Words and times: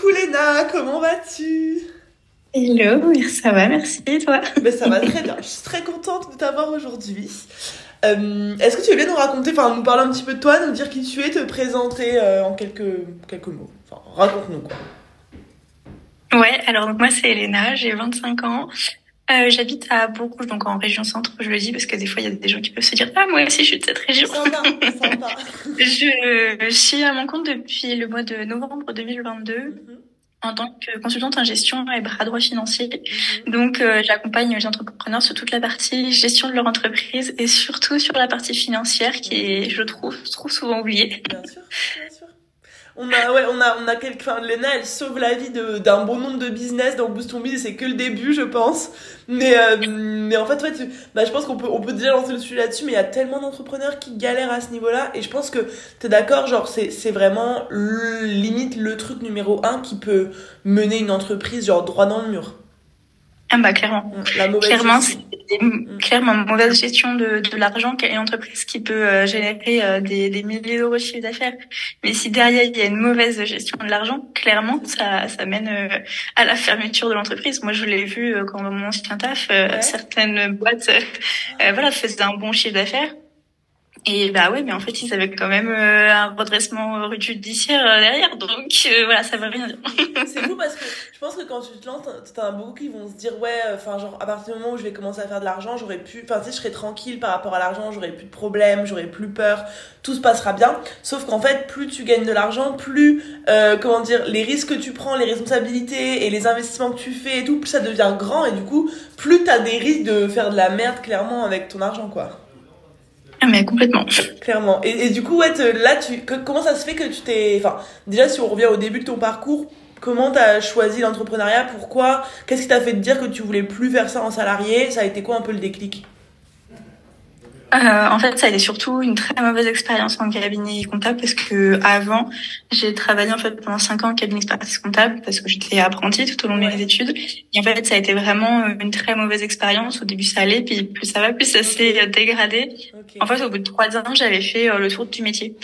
Coucou 0.00 0.14
Léna, 0.14 0.64
comment 0.72 0.98
vas-tu? 1.00 1.78
Hello, 2.54 3.12
ça 3.28 3.52
va, 3.52 3.68
merci. 3.68 4.02
Et 4.06 4.18
toi? 4.18 4.40
Ben, 4.62 4.72
Ça 4.72 4.88
va 4.88 4.98
très 5.00 5.22
bien. 5.22 5.36
Je 5.38 5.46
suis 5.46 5.62
très 5.62 5.82
contente 5.82 6.32
de 6.32 6.38
t'avoir 6.38 6.72
aujourd'hui. 6.72 7.28
Euh, 8.04 8.56
Est-ce 8.58 8.78
que 8.78 8.82
tu 8.82 8.90
veux 8.90 8.96
bien 8.96 9.08
nous 9.08 9.14
raconter, 9.14 9.50
enfin 9.50 9.74
nous 9.74 9.82
parler 9.82 10.04
un 10.04 10.10
petit 10.10 10.22
peu 10.22 10.34
de 10.34 10.40
toi, 10.40 10.66
nous 10.66 10.72
dire 10.72 10.88
qui 10.88 11.02
tu 11.02 11.20
es, 11.20 11.30
te 11.30 11.44
présenter 11.44 12.18
euh, 12.18 12.44
en 12.44 12.54
quelques, 12.54 13.26
quelques 13.28 13.48
mots? 13.48 13.70
Enfin, 13.90 14.00
raconte-nous 14.16 14.60
quoi. 14.60 16.40
Ouais, 16.40 16.60
alors 16.66 16.86
donc 16.86 16.98
moi 16.98 17.08
c'est 17.10 17.28
Elena, 17.30 17.74
j'ai 17.74 17.92
25 17.92 18.44
ans. 18.44 18.68
Euh, 19.30 19.48
J'habite 19.50 19.86
à 19.90 20.08
Bourgogne, 20.08 20.48
donc 20.48 20.66
en 20.66 20.78
région 20.78 21.04
centre, 21.04 21.32
je 21.38 21.48
le 21.48 21.58
dis 21.58 21.70
parce 21.72 21.86
que 21.86 21.96
des 21.96 22.06
fois 22.06 22.20
il 22.22 22.24
y 22.24 22.32
a 22.32 22.34
des 22.34 22.48
gens 22.48 22.60
qui 22.60 22.70
peuvent 22.70 22.82
se 22.84 22.94
dire 22.96 23.10
ah 23.14 23.26
moi 23.30 23.42
aussi 23.44 23.62
je 23.62 23.68
suis 23.68 23.78
de 23.78 23.84
cette 23.84 23.98
région. 23.98 24.26
Sympa, 24.28 24.62
sympa. 25.00 25.28
je, 25.78 26.56
je 26.68 26.70
suis 26.70 27.02
à 27.04 27.12
mon 27.12 27.26
compte 27.26 27.46
depuis 27.46 27.94
le 27.96 28.08
mois 28.08 28.22
de 28.22 28.44
novembre 28.44 28.92
2022 28.92 29.54
Mhm, 29.54 29.98
en 30.42 30.54
tant 30.54 30.72
que 30.80 30.98
consultante 31.00 31.36
en 31.38 31.44
gestion 31.44 31.84
et 31.92 32.00
bras 32.00 32.24
droit 32.24 32.40
financier. 32.40 32.88
mhm. 33.46 33.52
Donc 33.52 33.80
euh, 33.80 34.02
j'accompagne 34.02 34.56
les 34.56 34.66
entrepreneurs 34.66 35.22
sur 35.22 35.34
toute 35.34 35.50
la 35.50 35.60
partie 35.60 36.12
gestion 36.12 36.48
de 36.48 36.54
leur 36.54 36.66
entreprise 36.66 37.34
et 37.38 37.46
surtout 37.46 37.98
sur 37.98 38.14
la 38.14 38.26
partie 38.26 38.54
financière 38.54 39.12
qui 39.12 39.34
est, 39.34 39.70
je 39.70 39.82
trouve, 39.82 40.16
trop 40.30 40.48
souvent 40.48 40.80
oubliée. 40.80 41.22
Bien 41.28 41.42
sûr, 41.46 41.62
bien 42.00 42.10
sûr. 42.10 42.19
On 43.02 43.08
a, 43.08 43.32
ouais, 43.32 43.42
on 43.50 43.58
a, 43.62 43.76
on 43.82 43.88
a 43.88 43.94
elle 44.74 44.84
sauve 44.84 45.18
la 45.18 45.32
vie 45.32 45.48
de- 45.48 45.78
d'un 45.78 46.04
bon 46.04 46.16
nombre 46.16 46.38
de 46.38 46.50
business 46.50 46.96
dans 46.96 47.08
Boost 47.08 47.30
Ton 47.30 47.40
Biz 47.40 47.62
c'est 47.62 47.74
que 47.74 47.86
le 47.86 47.94
début, 47.94 48.34
je 48.34 48.42
pense. 48.42 48.90
Mais, 49.26 49.56
euh, 49.56 49.76
mais 49.88 50.36
en 50.36 50.44
fait, 50.44 50.62
ouais, 50.62 50.72
tu- 50.72 50.90
bah, 51.14 51.24
je 51.24 51.30
pense 51.30 51.46
qu'on 51.46 51.56
peut, 51.56 51.68
on 51.70 51.80
peut 51.80 51.94
déjà 51.94 52.10
lancer 52.10 52.32
le 52.32 52.38
sujet 52.38 52.56
là-dessus, 52.56 52.84
mais 52.84 52.92
il 52.92 52.96
y 52.96 52.98
a 52.98 53.04
tellement 53.04 53.40
d'entrepreneurs 53.40 53.98
qui 53.98 54.16
galèrent 54.16 54.52
à 54.52 54.60
ce 54.60 54.70
niveau-là. 54.70 55.10
Et 55.14 55.22
je 55.22 55.30
pense 55.30 55.48
que 55.50 55.60
t'es 55.98 56.10
d'accord, 56.10 56.46
genre, 56.46 56.68
c'est, 56.68 56.90
c'est 56.90 57.10
vraiment 57.10 57.64
le- 57.70 58.24
limite 58.26 58.76
le 58.76 58.96
truc 58.98 59.22
numéro 59.22 59.64
un 59.64 59.80
qui 59.80 59.94
peut 59.96 60.28
mener 60.64 60.98
une 60.98 61.10
entreprise, 61.10 61.66
genre, 61.66 61.84
droit 61.84 62.04
dans 62.06 62.20
le 62.20 62.28
mur. 62.28 62.54
Ah 63.50 63.56
bah 63.58 63.72
clairement. 63.72 64.12
La 64.36 64.46
mauvaise 64.48 64.68
Clairement. 64.68 65.00
C'est 65.50 65.58
clairement 66.00 66.34
une 66.34 66.46
mauvaise 66.46 66.80
gestion 66.80 67.14
de, 67.14 67.40
de 67.40 67.56
l'argent 67.56 67.96
qu'a 67.96 68.08
une 68.08 68.18
entreprise 68.18 68.64
qui 68.64 68.80
peut 68.80 68.94
euh, 69.06 69.26
générer 69.26 69.82
euh, 69.82 70.00
des, 70.00 70.30
des 70.30 70.42
milliers 70.44 70.78
d'euros 70.78 70.94
de 70.94 70.98
chiffre 70.98 71.20
d'affaires. 71.20 71.54
Mais 72.04 72.12
si 72.14 72.30
derrière 72.30 72.62
il 72.64 72.76
y 72.76 72.82
a 72.82 72.86
une 72.86 72.96
mauvaise 72.96 73.42
gestion 73.44 73.76
de 73.84 73.88
l'argent, 73.90 74.20
clairement 74.34 74.80
ça, 74.84 75.28
ça 75.28 75.44
mène 75.46 75.68
euh, 75.68 75.98
à 76.36 76.44
la 76.44 76.54
fermeture 76.56 77.08
de 77.08 77.14
l'entreprise. 77.14 77.62
Moi 77.62 77.72
je 77.72 77.84
l'ai 77.84 78.04
vu 78.04 78.34
euh, 78.34 78.44
quand 78.44 78.62
mon 78.62 78.86
ancien 78.86 79.16
taf, 79.16 79.48
euh, 79.50 79.68
Ouais. 79.70 79.82
certaines 79.82 80.52
boîtes 80.54 80.88
euh, 80.88 81.72
voilà 81.72 81.90
faisaient 81.90 82.22
un 82.22 82.34
bon 82.34 82.52
chiffre 82.52 82.74
d'affaires. 82.74 83.12
Et 84.06 84.30
bah 84.30 84.50
ouais, 84.50 84.62
mais 84.62 84.72
en 84.72 84.80
fait 84.80 85.02
ils 85.02 85.12
avaient 85.12 85.30
quand 85.30 85.48
même 85.48 85.68
euh, 85.68 86.10
un 86.10 86.34
redressement 86.34 87.02
euh, 87.02 87.20
judiciaire 87.20 87.82
euh, 87.84 88.00
derrière, 88.00 88.34
donc 88.38 88.48
euh, 88.86 89.04
voilà 89.04 89.22
ça 89.22 89.36
veut 89.36 89.48
rien 89.48 89.66
dire. 89.66 89.76
C'est 90.26 90.40
fou 90.40 90.56
parce 90.56 90.74
que 90.74 90.84
je 91.12 91.18
pense 91.18 91.36
que 91.36 91.42
quand 91.42 91.60
tu 91.60 91.78
te 91.78 91.86
lances, 91.86 92.06
t'en 92.34 92.42
as 92.44 92.50
beaucoup 92.50 92.72
qui 92.72 92.88
vont 92.88 93.06
se 93.06 93.12
dire 93.12 93.38
ouais, 93.40 93.60
enfin 93.74 93.98
genre 93.98 94.16
à 94.18 94.24
partir 94.24 94.54
du 94.54 94.60
moment 94.60 94.72
où 94.72 94.78
je 94.78 94.84
vais 94.84 94.94
commencer 94.94 95.20
à 95.20 95.28
faire 95.28 95.40
de 95.40 95.44
l'argent, 95.44 95.76
j'aurai 95.76 95.98
pu, 95.98 96.24
enfin 96.24 96.38
tu 96.38 96.46
sais, 96.46 96.52
je 96.52 96.56
serai 96.56 96.70
tranquille 96.70 97.20
par 97.20 97.30
rapport 97.30 97.54
à 97.54 97.58
l'argent, 97.58 97.92
j'aurai 97.92 98.12
plus 98.12 98.24
de 98.24 98.30
problèmes, 98.30 98.86
j'aurai 98.86 99.06
plus 99.06 99.28
peur, 99.28 99.66
tout 100.02 100.14
se 100.14 100.20
passera 100.20 100.54
bien. 100.54 100.80
Sauf 101.02 101.26
qu'en 101.26 101.40
fait, 101.40 101.66
plus 101.66 101.86
tu 101.88 102.04
gagnes 102.04 102.24
de 102.24 102.32
l'argent, 102.32 102.72
plus 102.72 103.22
comment 103.82 104.00
dire, 104.00 104.24
les 104.26 104.44
risques 104.44 104.70
que 104.70 104.80
tu 104.80 104.92
prends, 104.92 105.16
les 105.16 105.26
responsabilités 105.26 106.26
et 106.26 106.30
les 106.30 106.46
investissements 106.46 106.90
que 106.92 106.98
tu 106.98 107.12
fais 107.12 107.40
et 107.40 107.44
tout, 107.44 107.60
plus 107.60 107.68
ça 107.68 107.80
devient 107.80 108.14
grand 108.18 108.46
et 108.46 108.52
du 108.52 108.62
coup, 108.62 108.90
plus 109.18 109.44
t'as 109.44 109.58
des 109.58 109.76
risques 109.76 110.04
de 110.04 110.26
faire 110.26 110.48
de 110.48 110.56
la 110.56 110.70
merde 110.70 111.02
clairement 111.02 111.44
avec 111.44 111.68
ton 111.68 111.82
argent 111.82 112.08
quoi. 112.08 112.49
Ah, 113.40 113.46
mais 113.46 113.64
complètement. 113.64 114.04
Clairement. 114.40 114.80
Et, 114.82 115.10
du 115.10 115.22
coup, 115.22 115.38
ouais, 115.38 115.52
là, 115.72 115.96
tu, 115.96 116.22
comment 116.44 116.62
ça 116.62 116.74
se 116.74 116.84
fait 116.84 116.94
que 116.94 117.04
tu 117.04 117.22
t'es. 117.22 117.60
Enfin, 117.62 117.78
déjà, 118.06 118.28
si 118.28 118.40
on 118.40 118.48
revient 118.48 118.66
au 118.66 118.76
début 118.76 119.00
de 119.00 119.04
ton 119.04 119.16
parcours, 119.16 119.66
comment 120.00 120.30
t'as 120.30 120.60
choisi 120.60 121.00
l'entrepreneuriat? 121.00 121.64
Pourquoi? 121.76 122.22
Qu'est-ce 122.46 122.62
qui 122.62 122.68
t'a 122.68 122.80
fait 122.80 122.92
te 122.92 122.96
dire 122.96 123.18
que 123.18 123.26
tu 123.26 123.42
voulais 123.42 123.62
plus 123.62 123.90
faire 123.90 124.10
ça 124.10 124.22
en 124.22 124.30
salarié? 124.30 124.90
Ça 124.90 125.00
a 125.00 125.04
été 125.04 125.22
quoi 125.22 125.36
un 125.36 125.40
peu 125.40 125.52
le 125.52 125.58
déclic? 125.58 126.04
Euh, 127.72 128.08
en 128.08 128.18
fait, 128.18 128.38
ça 128.38 128.46
a 128.46 128.48
été 128.48 128.58
surtout 128.58 129.00
une 129.00 129.14
très 129.14 129.40
mauvaise 129.40 129.66
expérience 129.66 130.20
en 130.20 130.28
cabinet 130.28 130.82
comptable 130.84 131.20
parce 131.20 131.34
que 131.34 131.78
avant, 131.84 132.28
j'ai 132.72 132.94
travaillé 132.94 133.32
en 133.32 133.38
fait 133.38 133.60
pendant 133.60 133.78
cinq 133.78 134.02
ans 134.04 134.10
en 134.10 134.14
cabinet 134.14 134.38
expertise 134.38 134.78
comptable 134.78 135.20
parce 135.24 135.40
que 135.40 135.48
j'étais 135.48 135.78
apprentie 135.78 136.24
tout 136.24 136.44
au 136.44 136.48
long 136.48 136.56
de 136.56 136.66
mes 136.66 136.80
études. 136.80 137.14
Et 137.54 137.60
en 137.60 137.62
fait, 137.62 137.86
ça 137.86 137.94
a 137.94 137.98
été 137.98 138.12
vraiment 138.12 138.66
une 138.66 138.90
très 138.90 139.14
mauvaise 139.14 139.42
expérience. 139.42 140.02
Au 140.02 140.04
début, 140.04 140.24
ça 140.24 140.40
allait, 140.40 140.62
puis 140.62 140.82
plus 140.82 141.06
ça 141.06 141.20
va, 141.20 141.32
plus 141.32 141.44
ça 141.44 141.62
s'est 141.62 142.06
dégradé. 142.08 142.70
En 143.20 143.26
fait, 143.26 143.40
au 143.42 143.50
bout 143.50 143.58
de 143.58 143.62
trois 143.62 143.96
ans, 143.96 144.14
j'avais 144.14 144.40
fait 144.40 144.68
euh, 144.68 144.78
le 144.78 144.88
tour 144.88 145.06
du 145.06 145.22
métier 145.22 145.56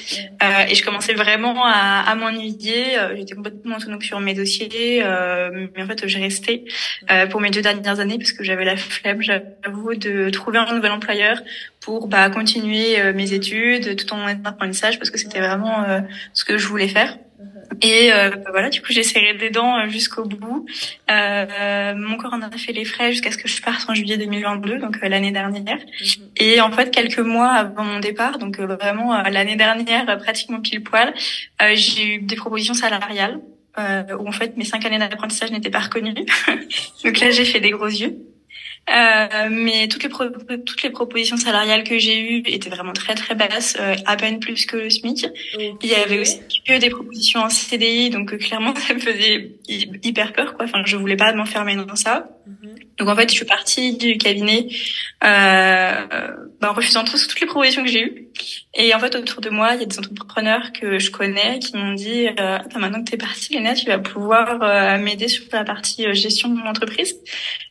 euh, 0.42 0.46
et 0.68 0.74
je 0.74 0.84
commençais 0.84 1.14
vraiment 1.14 1.64
à, 1.64 2.04
à 2.06 2.14
m'ennuyer. 2.14 2.98
Euh, 2.98 3.16
J'étais 3.16 3.34
complètement 3.34 3.76
autonome 3.76 4.00
sur 4.02 4.20
mes 4.20 4.34
dossiers, 4.34 5.02
euh, 5.02 5.66
mais 5.74 5.82
en 5.82 5.86
fait, 5.86 6.06
j'ai 6.06 6.20
resté 6.20 6.64
euh, 7.10 7.26
pour 7.26 7.40
mes 7.40 7.50
deux 7.50 7.62
dernières 7.62 7.98
années 7.98 8.18
parce 8.18 8.32
que 8.32 8.44
j'avais 8.44 8.64
la 8.64 8.76
flemme, 8.76 9.22
j'avoue, 9.22 9.94
de 9.94 10.30
trouver 10.30 10.58
un 10.58 10.74
nouvel 10.74 10.92
employeur 10.92 11.42
pour 11.86 12.08
bah, 12.08 12.28
continuer 12.30 13.00
euh, 13.00 13.12
mes 13.12 13.32
études 13.32 13.94
tout 13.94 14.12
en 14.12 14.26
apprentissage 14.44 14.98
parce 14.98 15.08
que 15.08 15.18
c'était 15.18 15.38
vraiment 15.38 15.84
euh, 15.84 16.00
ce 16.32 16.44
que 16.44 16.58
je 16.58 16.66
voulais 16.66 16.88
faire. 16.88 17.16
Et 17.80 18.12
euh, 18.12 18.30
bah, 18.30 18.50
voilà, 18.50 18.70
du 18.70 18.80
coup, 18.82 18.88
j'ai 18.90 19.04
serré 19.04 19.34
des 19.34 19.50
dents 19.50 19.78
euh, 19.78 19.88
jusqu'au 19.88 20.24
bout. 20.24 20.66
Euh, 21.08 21.94
mon 21.94 22.16
corps 22.16 22.32
en 22.34 22.42
a 22.42 22.50
fait 22.50 22.72
les 22.72 22.84
frais 22.84 23.12
jusqu'à 23.12 23.30
ce 23.30 23.38
que 23.38 23.46
je 23.46 23.62
parte 23.62 23.88
en 23.88 23.94
juillet 23.94 24.16
2022, 24.16 24.78
donc 24.78 24.96
euh, 24.96 25.08
l'année 25.08 25.30
dernière. 25.30 25.76
Mhm. 25.76 26.28
Et 26.38 26.60
en 26.60 26.72
fait, 26.72 26.90
quelques 26.90 27.20
mois 27.20 27.50
avant 27.50 27.84
mon 27.84 28.00
départ, 28.00 28.38
donc 28.38 28.58
euh, 28.58 28.66
vraiment 28.66 29.22
l'année 29.22 29.56
dernière, 29.56 30.18
pratiquement 30.18 30.60
pile 30.60 30.82
poil, 30.82 31.14
euh, 31.62 31.72
j'ai 31.74 32.14
eu 32.14 32.18
des 32.20 32.34
propositions 32.34 32.74
salariales 32.74 33.38
euh, 33.78 34.02
où 34.18 34.26
en 34.26 34.32
fait 34.32 34.56
mes 34.56 34.64
cinq 34.64 34.84
années 34.86 34.98
d'apprentissage 34.98 35.52
n'étaient 35.52 35.70
pas 35.70 35.80
reconnues. 35.80 36.14
donc 37.04 37.20
là, 37.20 37.30
j'ai 37.30 37.44
fait 37.44 37.60
des 37.60 37.70
gros 37.70 37.86
yeux. 37.86 38.16
Euh, 38.88 39.48
mais 39.50 39.88
toutes 39.88 40.04
les 40.04 40.08
pro- 40.08 40.28
toutes 40.64 40.82
les 40.84 40.90
propositions 40.90 41.36
salariales 41.36 41.82
que 41.82 41.98
j'ai 41.98 42.20
eues 42.20 42.42
étaient 42.46 42.70
vraiment 42.70 42.92
très 42.92 43.14
très 43.16 43.34
basses, 43.34 43.76
euh, 43.80 43.96
à 44.06 44.16
peine 44.16 44.38
plus 44.38 44.64
que 44.64 44.76
le 44.76 44.90
SMIC. 44.90 45.26
Il 45.82 45.88
y 45.90 45.94
avait 45.96 46.20
aussi 46.20 46.38
que 46.64 46.78
des 46.78 46.88
propositions 46.90 47.40
en 47.40 47.48
CDI, 47.50 48.10
donc 48.10 48.32
euh, 48.32 48.36
clairement 48.38 48.74
ça 48.86 48.94
me 48.94 49.00
faisait 49.00 49.56
hy- 49.68 49.90
hyper 50.04 50.32
peur 50.32 50.54
quoi. 50.56 50.66
Enfin, 50.66 50.82
je 50.86 50.96
voulais 50.96 51.16
pas 51.16 51.32
m'enfermer 51.32 51.74
dans 51.74 51.96
ça. 51.96 52.28
Mhm. 52.46 52.75
Donc 52.98 53.08
en 53.08 53.16
fait, 53.16 53.28
je 53.28 53.34
suis 53.34 53.44
partie 53.44 53.96
du 53.96 54.16
cabinet 54.16 54.68
euh, 55.24 56.06
bah, 56.60 56.70
en 56.70 56.72
refusant 56.72 57.04
toutes 57.04 57.40
les 57.40 57.46
propositions 57.46 57.84
que 57.84 57.90
j'ai 57.90 58.02
eues. 58.02 58.28
Et 58.74 58.94
en 58.94 58.98
fait, 58.98 59.14
autour 59.14 59.40
de 59.40 59.50
moi, 59.50 59.74
il 59.74 59.80
y 59.80 59.82
a 59.82 59.86
des 59.86 59.98
entrepreneurs 59.98 60.72
que 60.72 60.98
je 60.98 61.10
connais 61.10 61.58
qui 61.58 61.76
m'ont 61.76 61.94
dit 61.94 62.26
euh, 62.28 62.58
maintenant 62.76 63.02
que 63.02 63.10
t'es 63.10 63.16
partie, 63.16 63.54
Léna, 63.54 63.74
tu 63.74 63.86
vas 63.86 63.98
pouvoir 63.98 64.62
euh, 64.62 64.98
m'aider 64.98 65.28
sur 65.28 65.44
la 65.52 65.64
partie 65.64 66.06
euh, 66.06 66.14
gestion 66.14 66.48
de 66.48 66.54
mon 66.54 66.66
entreprise. 66.66 67.16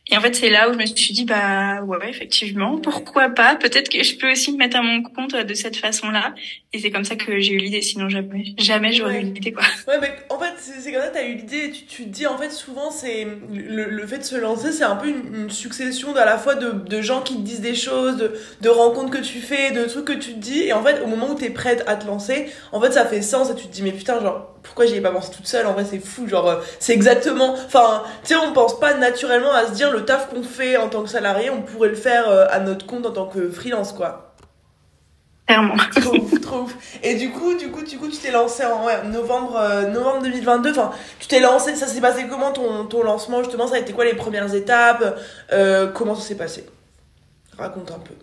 Et 0.08 0.16
en 0.16 0.20
fait, 0.20 0.34
c'est 0.34 0.50
là 0.50 0.68
où 0.68 0.72
je 0.72 0.78
me 0.78 0.86
suis 0.86 1.12
dit 1.12 1.24
bah 1.24 1.82
ouais, 1.82 2.08
effectivement, 2.08 2.78
pourquoi 2.78 3.28
pas? 3.30 3.56
Peut-être 3.56 3.88
que 3.88 4.02
je 4.02 4.16
peux 4.16 4.30
aussi 4.30 4.52
me 4.52 4.58
mettre 4.58 4.76
à 4.76 4.82
mon 4.82 5.02
compte 5.02 5.34
euh, 5.34 5.44
de 5.44 5.54
cette 5.54 5.76
façon-là. 5.76 6.34
Et 6.72 6.78
c'est 6.78 6.90
comme 6.90 7.04
ça 7.04 7.16
que 7.16 7.40
j'ai 7.40 7.54
eu 7.54 7.58
l'idée. 7.58 7.82
Sinon, 7.82 8.08
jamais, 8.08 8.54
jamais 8.58 8.92
j'aurais 8.92 9.20
eu 9.20 9.24
l'idée 9.24 9.52
quoi. 9.52 9.64
Ouais, 9.88 9.98
mais 10.00 10.14
en 10.36 10.38
fait, 10.38 10.52
c'est 10.58 10.92
comme 10.92 11.00
ça 11.00 11.08
que 11.08 11.14
t'as 11.14 11.24
eu 11.24 11.34
l'idée 11.34 11.70
tu, 11.70 11.86
tu 11.86 12.04
te 12.04 12.08
dis, 12.10 12.26
en 12.26 12.36
fait, 12.36 12.50
souvent, 12.50 12.90
c'est 12.90 13.26
le, 13.50 14.06
fait 14.06 14.18
de 14.18 14.22
se 14.22 14.36
lancer, 14.36 14.70
c'est 14.70 14.84
un 14.84 14.96
peu 14.96 15.08
une, 15.08 15.50
succession 15.50 16.14
à 16.14 16.26
la 16.26 16.36
fois 16.36 16.54
de, 16.54 17.00
gens 17.00 17.22
qui 17.22 17.36
te 17.36 17.40
disent 17.40 17.62
des 17.62 17.74
choses, 17.74 18.16
de, 18.60 18.68
rencontres 18.68 19.10
que 19.10 19.22
tu 19.22 19.40
fais, 19.40 19.70
de 19.70 19.84
trucs 19.84 20.04
que 20.04 20.12
tu 20.12 20.34
te 20.34 20.38
dis. 20.38 20.64
Et 20.64 20.72
en 20.74 20.82
fait, 20.82 21.00
au 21.00 21.06
moment 21.06 21.30
où 21.30 21.34
t'es 21.34 21.48
prête 21.48 21.84
à 21.86 21.96
te 21.96 22.06
lancer, 22.06 22.52
en 22.72 22.80
fait, 22.80 22.92
ça 22.92 23.06
fait 23.06 23.22
sens 23.22 23.50
et 23.50 23.54
tu 23.54 23.66
te 23.66 23.72
dis, 23.72 23.82
mais 23.82 23.92
putain, 23.92 24.20
genre, 24.20 24.54
pourquoi 24.62 24.84
j'y 24.84 24.96
ai 24.96 25.00
pas 25.00 25.10
pensé 25.10 25.30
toute 25.30 25.46
seule? 25.46 25.66
En 25.66 25.72
vrai, 25.72 25.86
c'est 25.88 26.00
fou. 26.00 26.28
Genre, 26.28 26.46
euh, 26.46 26.56
c'est 26.80 26.92
exactement. 26.92 27.54
Enfin, 27.54 28.02
tu 28.22 28.34
sais, 28.34 28.36
on 28.36 28.52
pense 28.52 28.78
pas 28.78 28.94
naturellement 28.94 29.52
à 29.52 29.66
se 29.66 29.72
dire 29.72 29.90
le 29.90 30.04
taf 30.04 30.28
qu'on 30.28 30.42
fait 30.42 30.76
en 30.76 30.88
tant 30.88 31.02
que 31.02 31.08
salarié, 31.08 31.48
on 31.48 31.62
pourrait 31.62 31.88
le 31.88 31.94
faire 31.94 32.28
euh, 32.28 32.44
à 32.50 32.60
notre 32.60 32.84
compte 32.84 33.06
en 33.06 33.12
tant 33.12 33.26
que 33.26 33.48
freelance, 33.48 33.92
quoi. 33.92 34.34
Trop 36.00 36.38
trop. 36.40 36.66
Et 37.02 37.14
du 37.14 37.30
coup, 37.30 37.54
du 37.56 37.70
coup, 37.70 37.82
du 37.82 37.98
coup, 37.98 38.08
tu 38.08 38.16
t'es 38.16 38.30
lancé 38.32 38.64
en 38.64 39.04
novembre, 39.04 39.56
euh, 39.56 39.88
novembre 39.90 40.22
2022. 40.22 40.70
Enfin, 40.70 40.90
tu 41.20 41.28
t'es 41.28 41.40
lancé. 41.40 41.76
Ça 41.76 41.86
s'est 41.86 42.00
passé 42.00 42.26
comment 42.28 42.52
ton, 42.52 42.86
ton 42.86 43.02
lancement 43.04 43.42
justement? 43.42 43.66
Ça 43.68 43.76
a 43.76 43.78
été 43.78 43.92
quoi 43.92 44.04
les 44.04 44.14
premières 44.14 44.52
étapes? 44.54 45.18
Euh, 45.52 45.86
Comment 45.92 46.14
ça 46.16 46.22
s'est 46.26 46.34
passé? 46.36 46.66
Raconte 47.56 47.90
un 47.92 47.98
peu. 47.98 48.14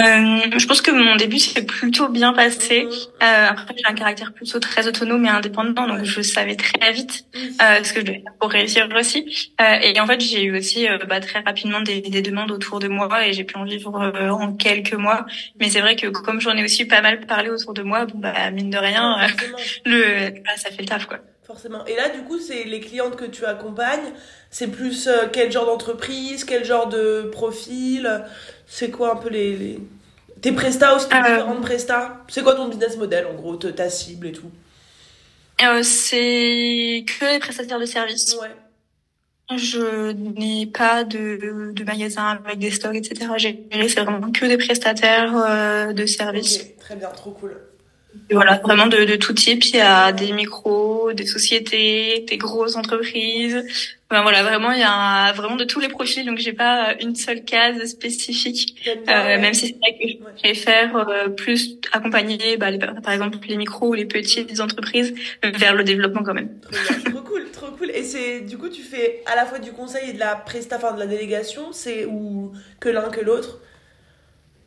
Euh, 0.00 0.58
je 0.58 0.66
pense 0.66 0.80
que 0.80 0.90
mon 0.92 1.16
début 1.16 1.38
s'est 1.38 1.64
plutôt 1.64 2.08
bien 2.08 2.32
passé. 2.32 2.86
Euh, 3.22 3.46
après, 3.48 3.74
j'ai 3.76 3.84
un 3.84 3.94
caractère 3.94 4.32
plutôt 4.32 4.60
très 4.60 4.86
autonome 4.86 5.24
et 5.24 5.28
indépendant, 5.28 5.88
donc 5.88 6.04
je 6.04 6.22
savais 6.22 6.54
très 6.54 6.92
vite 6.92 7.26
euh, 7.36 7.82
ce 7.82 7.92
que 7.92 8.00
je 8.00 8.06
devais 8.06 8.22
faire 8.22 8.34
pour 8.38 8.50
réussir 8.50 8.88
aussi. 8.96 9.52
Euh, 9.60 9.64
et 9.82 9.98
en 10.00 10.06
fait, 10.06 10.20
j'ai 10.20 10.44
eu 10.44 10.56
aussi 10.56 10.88
euh, 10.88 10.98
bah, 11.08 11.20
très 11.20 11.40
rapidement 11.40 11.80
des, 11.80 12.00
des 12.00 12.22
demandes 12.22 12.50
autour 12.52 12.78
de 12.78 12.88
moi 12.88 13.26
et 13.26 13.32
j'ai 13.32 13.44
pu 13.44 13.56
en 13.56 13.64
vivre 13.64 14.12
en 14.30 14.52
quelques 14.54 14.94
mois. 14.94 15.26
Mais 15.60 15.68
c'est 15.68 15.80
vrai 15.80 15.96
que 15.96 16.06
comme 16.06 16.40
j'en 16.40 16.56
ai 16.56 16.64
aussi 16.64 16.84
pas 16.84 17.00
mal 17.00 17.26
parlé 17.26 17.50
autour 17.50 17.74
de 17.74 17.82
moi, 17.82 18.06
bon, 18.06 18.18
bah, 18.18 18.50
mine 18.52 18.70
de 18.70 18.78
rien, 18.78 19.16
le, 19.84 20.30
bah, 20.44 20.56
ça 20.56 20.70
fait 20.70 20.82
le 20.82 20.88
taf, 20.88 21.06
quoi. 21.06 21.18
Forcément. 21.48 21.84
Et 21.86 21.96
là, 21.96 22.10
du 22.10 22.20
coup, 22.24 22.38
c'est 22.38 22.64
les 22.64 22.78
clientes 22.78 23.16
que 23.16 23.24
tu 23.24 23.44
accompagnes. 23.46 24.12
C'est 24.50 24.66
plus 24.68 25.08
euh, 25.08 25.26
quel 25.32 25.50
genre 25.50 25.64
d'entreprise, 25.66 26.44
quel 26.44 26.62
genre 26.64 26.88
de 26.88 27.22
profil 27.32 28.22
C'est 28.66 28.90
quoi 28.90 29.14
un 29.14 29.16
peu 29.16 29.30
les, 29.30 29.56
les... 29.56 29.80
tes 30.42 30.52
prestats 30.52 30.94
aussi, 30.94 31.08
tes 31.08 31.16
Euh. 31.16 31.22
différentes 31.22 31.62
prestats? 31.62 32.22
C'est 32.28 32.42
quoi 32.42 32.54
ton 32.54 32.68
business 32.68 32.98
model 32.98 33.26
en 33.26 33.34
gros, 33.34 33.56
ta 33.56 33.88
cible 33.88 34.26
et 34.26 34.32
tout? 34.32 34.50
Euh, 35.62 35.82
C'est 35.82 37.04
que 37.06 37.32
les 37.32 37.38
prestataires 37.38 37.80
de 37.80 37.86
services. 37.86 38.36
Ouais. 38.40 38.54
Je 39.56 40.12
n'ai 40.12 40.66
pas 40.66 41.02
de, 41.04 41.72
de 41.72 41.84
magasin 41.84 42.38
avec 42.44 42.58
des 42.58 42.70
stocks, 42.70 42.94
etc. 42.94 43.32
J'ai 43.38 43.66
c'est 43.88 44.00
vraiment 44.02 44.30
que 44.30 44.44
des 44.44 44.58
prestataires 44.58 45.34
euh, 45.34 45.94
de 45.94 46.04
services. 46.04 46.60
Ok, 46.60 46.76
très 46.78 46.96
bien, 46.96 47.08
trop 47.08 47.30
cool. 47.30 47.56
Voilà, 48.30 48.60
vraiment 48.64 48.86
de, 48.86 49.04
de 49.04 49.16
tout 49.16 49.32
type. 49.32 49.64
Il 49.66 49.76
y 49.76 49.80
a 49.80 50.12
des 50.12 50.32
micros, 50.32 51.12
des 51.12 51.26
sociétés, 51.26 52.24
des 52.28 52.36
grosses 52.36 52.76
entreprises. 52.76 53.64
Enfin, 54.10 54.22
voilà, 54.22 54.42
vraiment, 54.42 54.72
il 54.72 54.80
y 54.80 54.84
a 54.86 55.32
vraiment 55.32 55.56
de 55.56 55.64
tous 55.64 55.80
les 55.80 55.88
profils. 55.88 56.24
Donc, 56.24 56.38
j'ai 56.38 56.52
pas 56.52 56.94
une 57.00 57.14
seule 57.14 57.44
case 57.44 57.84
spécifique. 57.86 58.82
Euh, 58.86 59.38
même 59.38 59.54
si 59.54 59.66
c'est 59.68 59.78
vrai 59.78 59.92
que 59.98 60.08
je 60.08 60.40
préfère 60.42 60.96
euh, 60.96 61.28
plus 61.28 61.78
accompagner, 61.92 62.56
bah, 62.56 62.70
les- 62.70 62.78
par 62.78 63.12
exemple, 63.12 63.38
les 63.48 63.56
micros 63.56 63.88
ou 63.88 63.94
les 63.94 64.06
petites 64.06 64.60
entreprises 64.60 65.14
vers 65.42 65.74
le 65.74 65.84
développement 65.84 66.22
quand 66.22 66.34
même. 66.34 66.50
Trop 67.10 67.20
cool, 67.22 67.50
trop 67.52 67.70
cool. 67.72 67.90
Et 67.90 68.02
c'est 68.02 68.40
du 68.40 68.56
coup 68.56 68.68
tu 68.68 68.82
fais 68.82 69.22
à 69.26 69.36
la 69.36 69.44
fois 69.44 69.58
du 69.58 69.72
conseil 69.72 70.10
et 70.10 70.12
de 70.14 70.18
la 70.18 70.36
presta, 70.36 70.76
enfin 70.76 70.92
de 70.92 71.00
la 71.00 71.06
délégation, 71.06 71.72
c'est 71.72 72.04
ou 72.06 72.52
que 72.80 72.88
l'un 72.88 73.10
que 73.10 73.20
l'autre? 73.20 73.60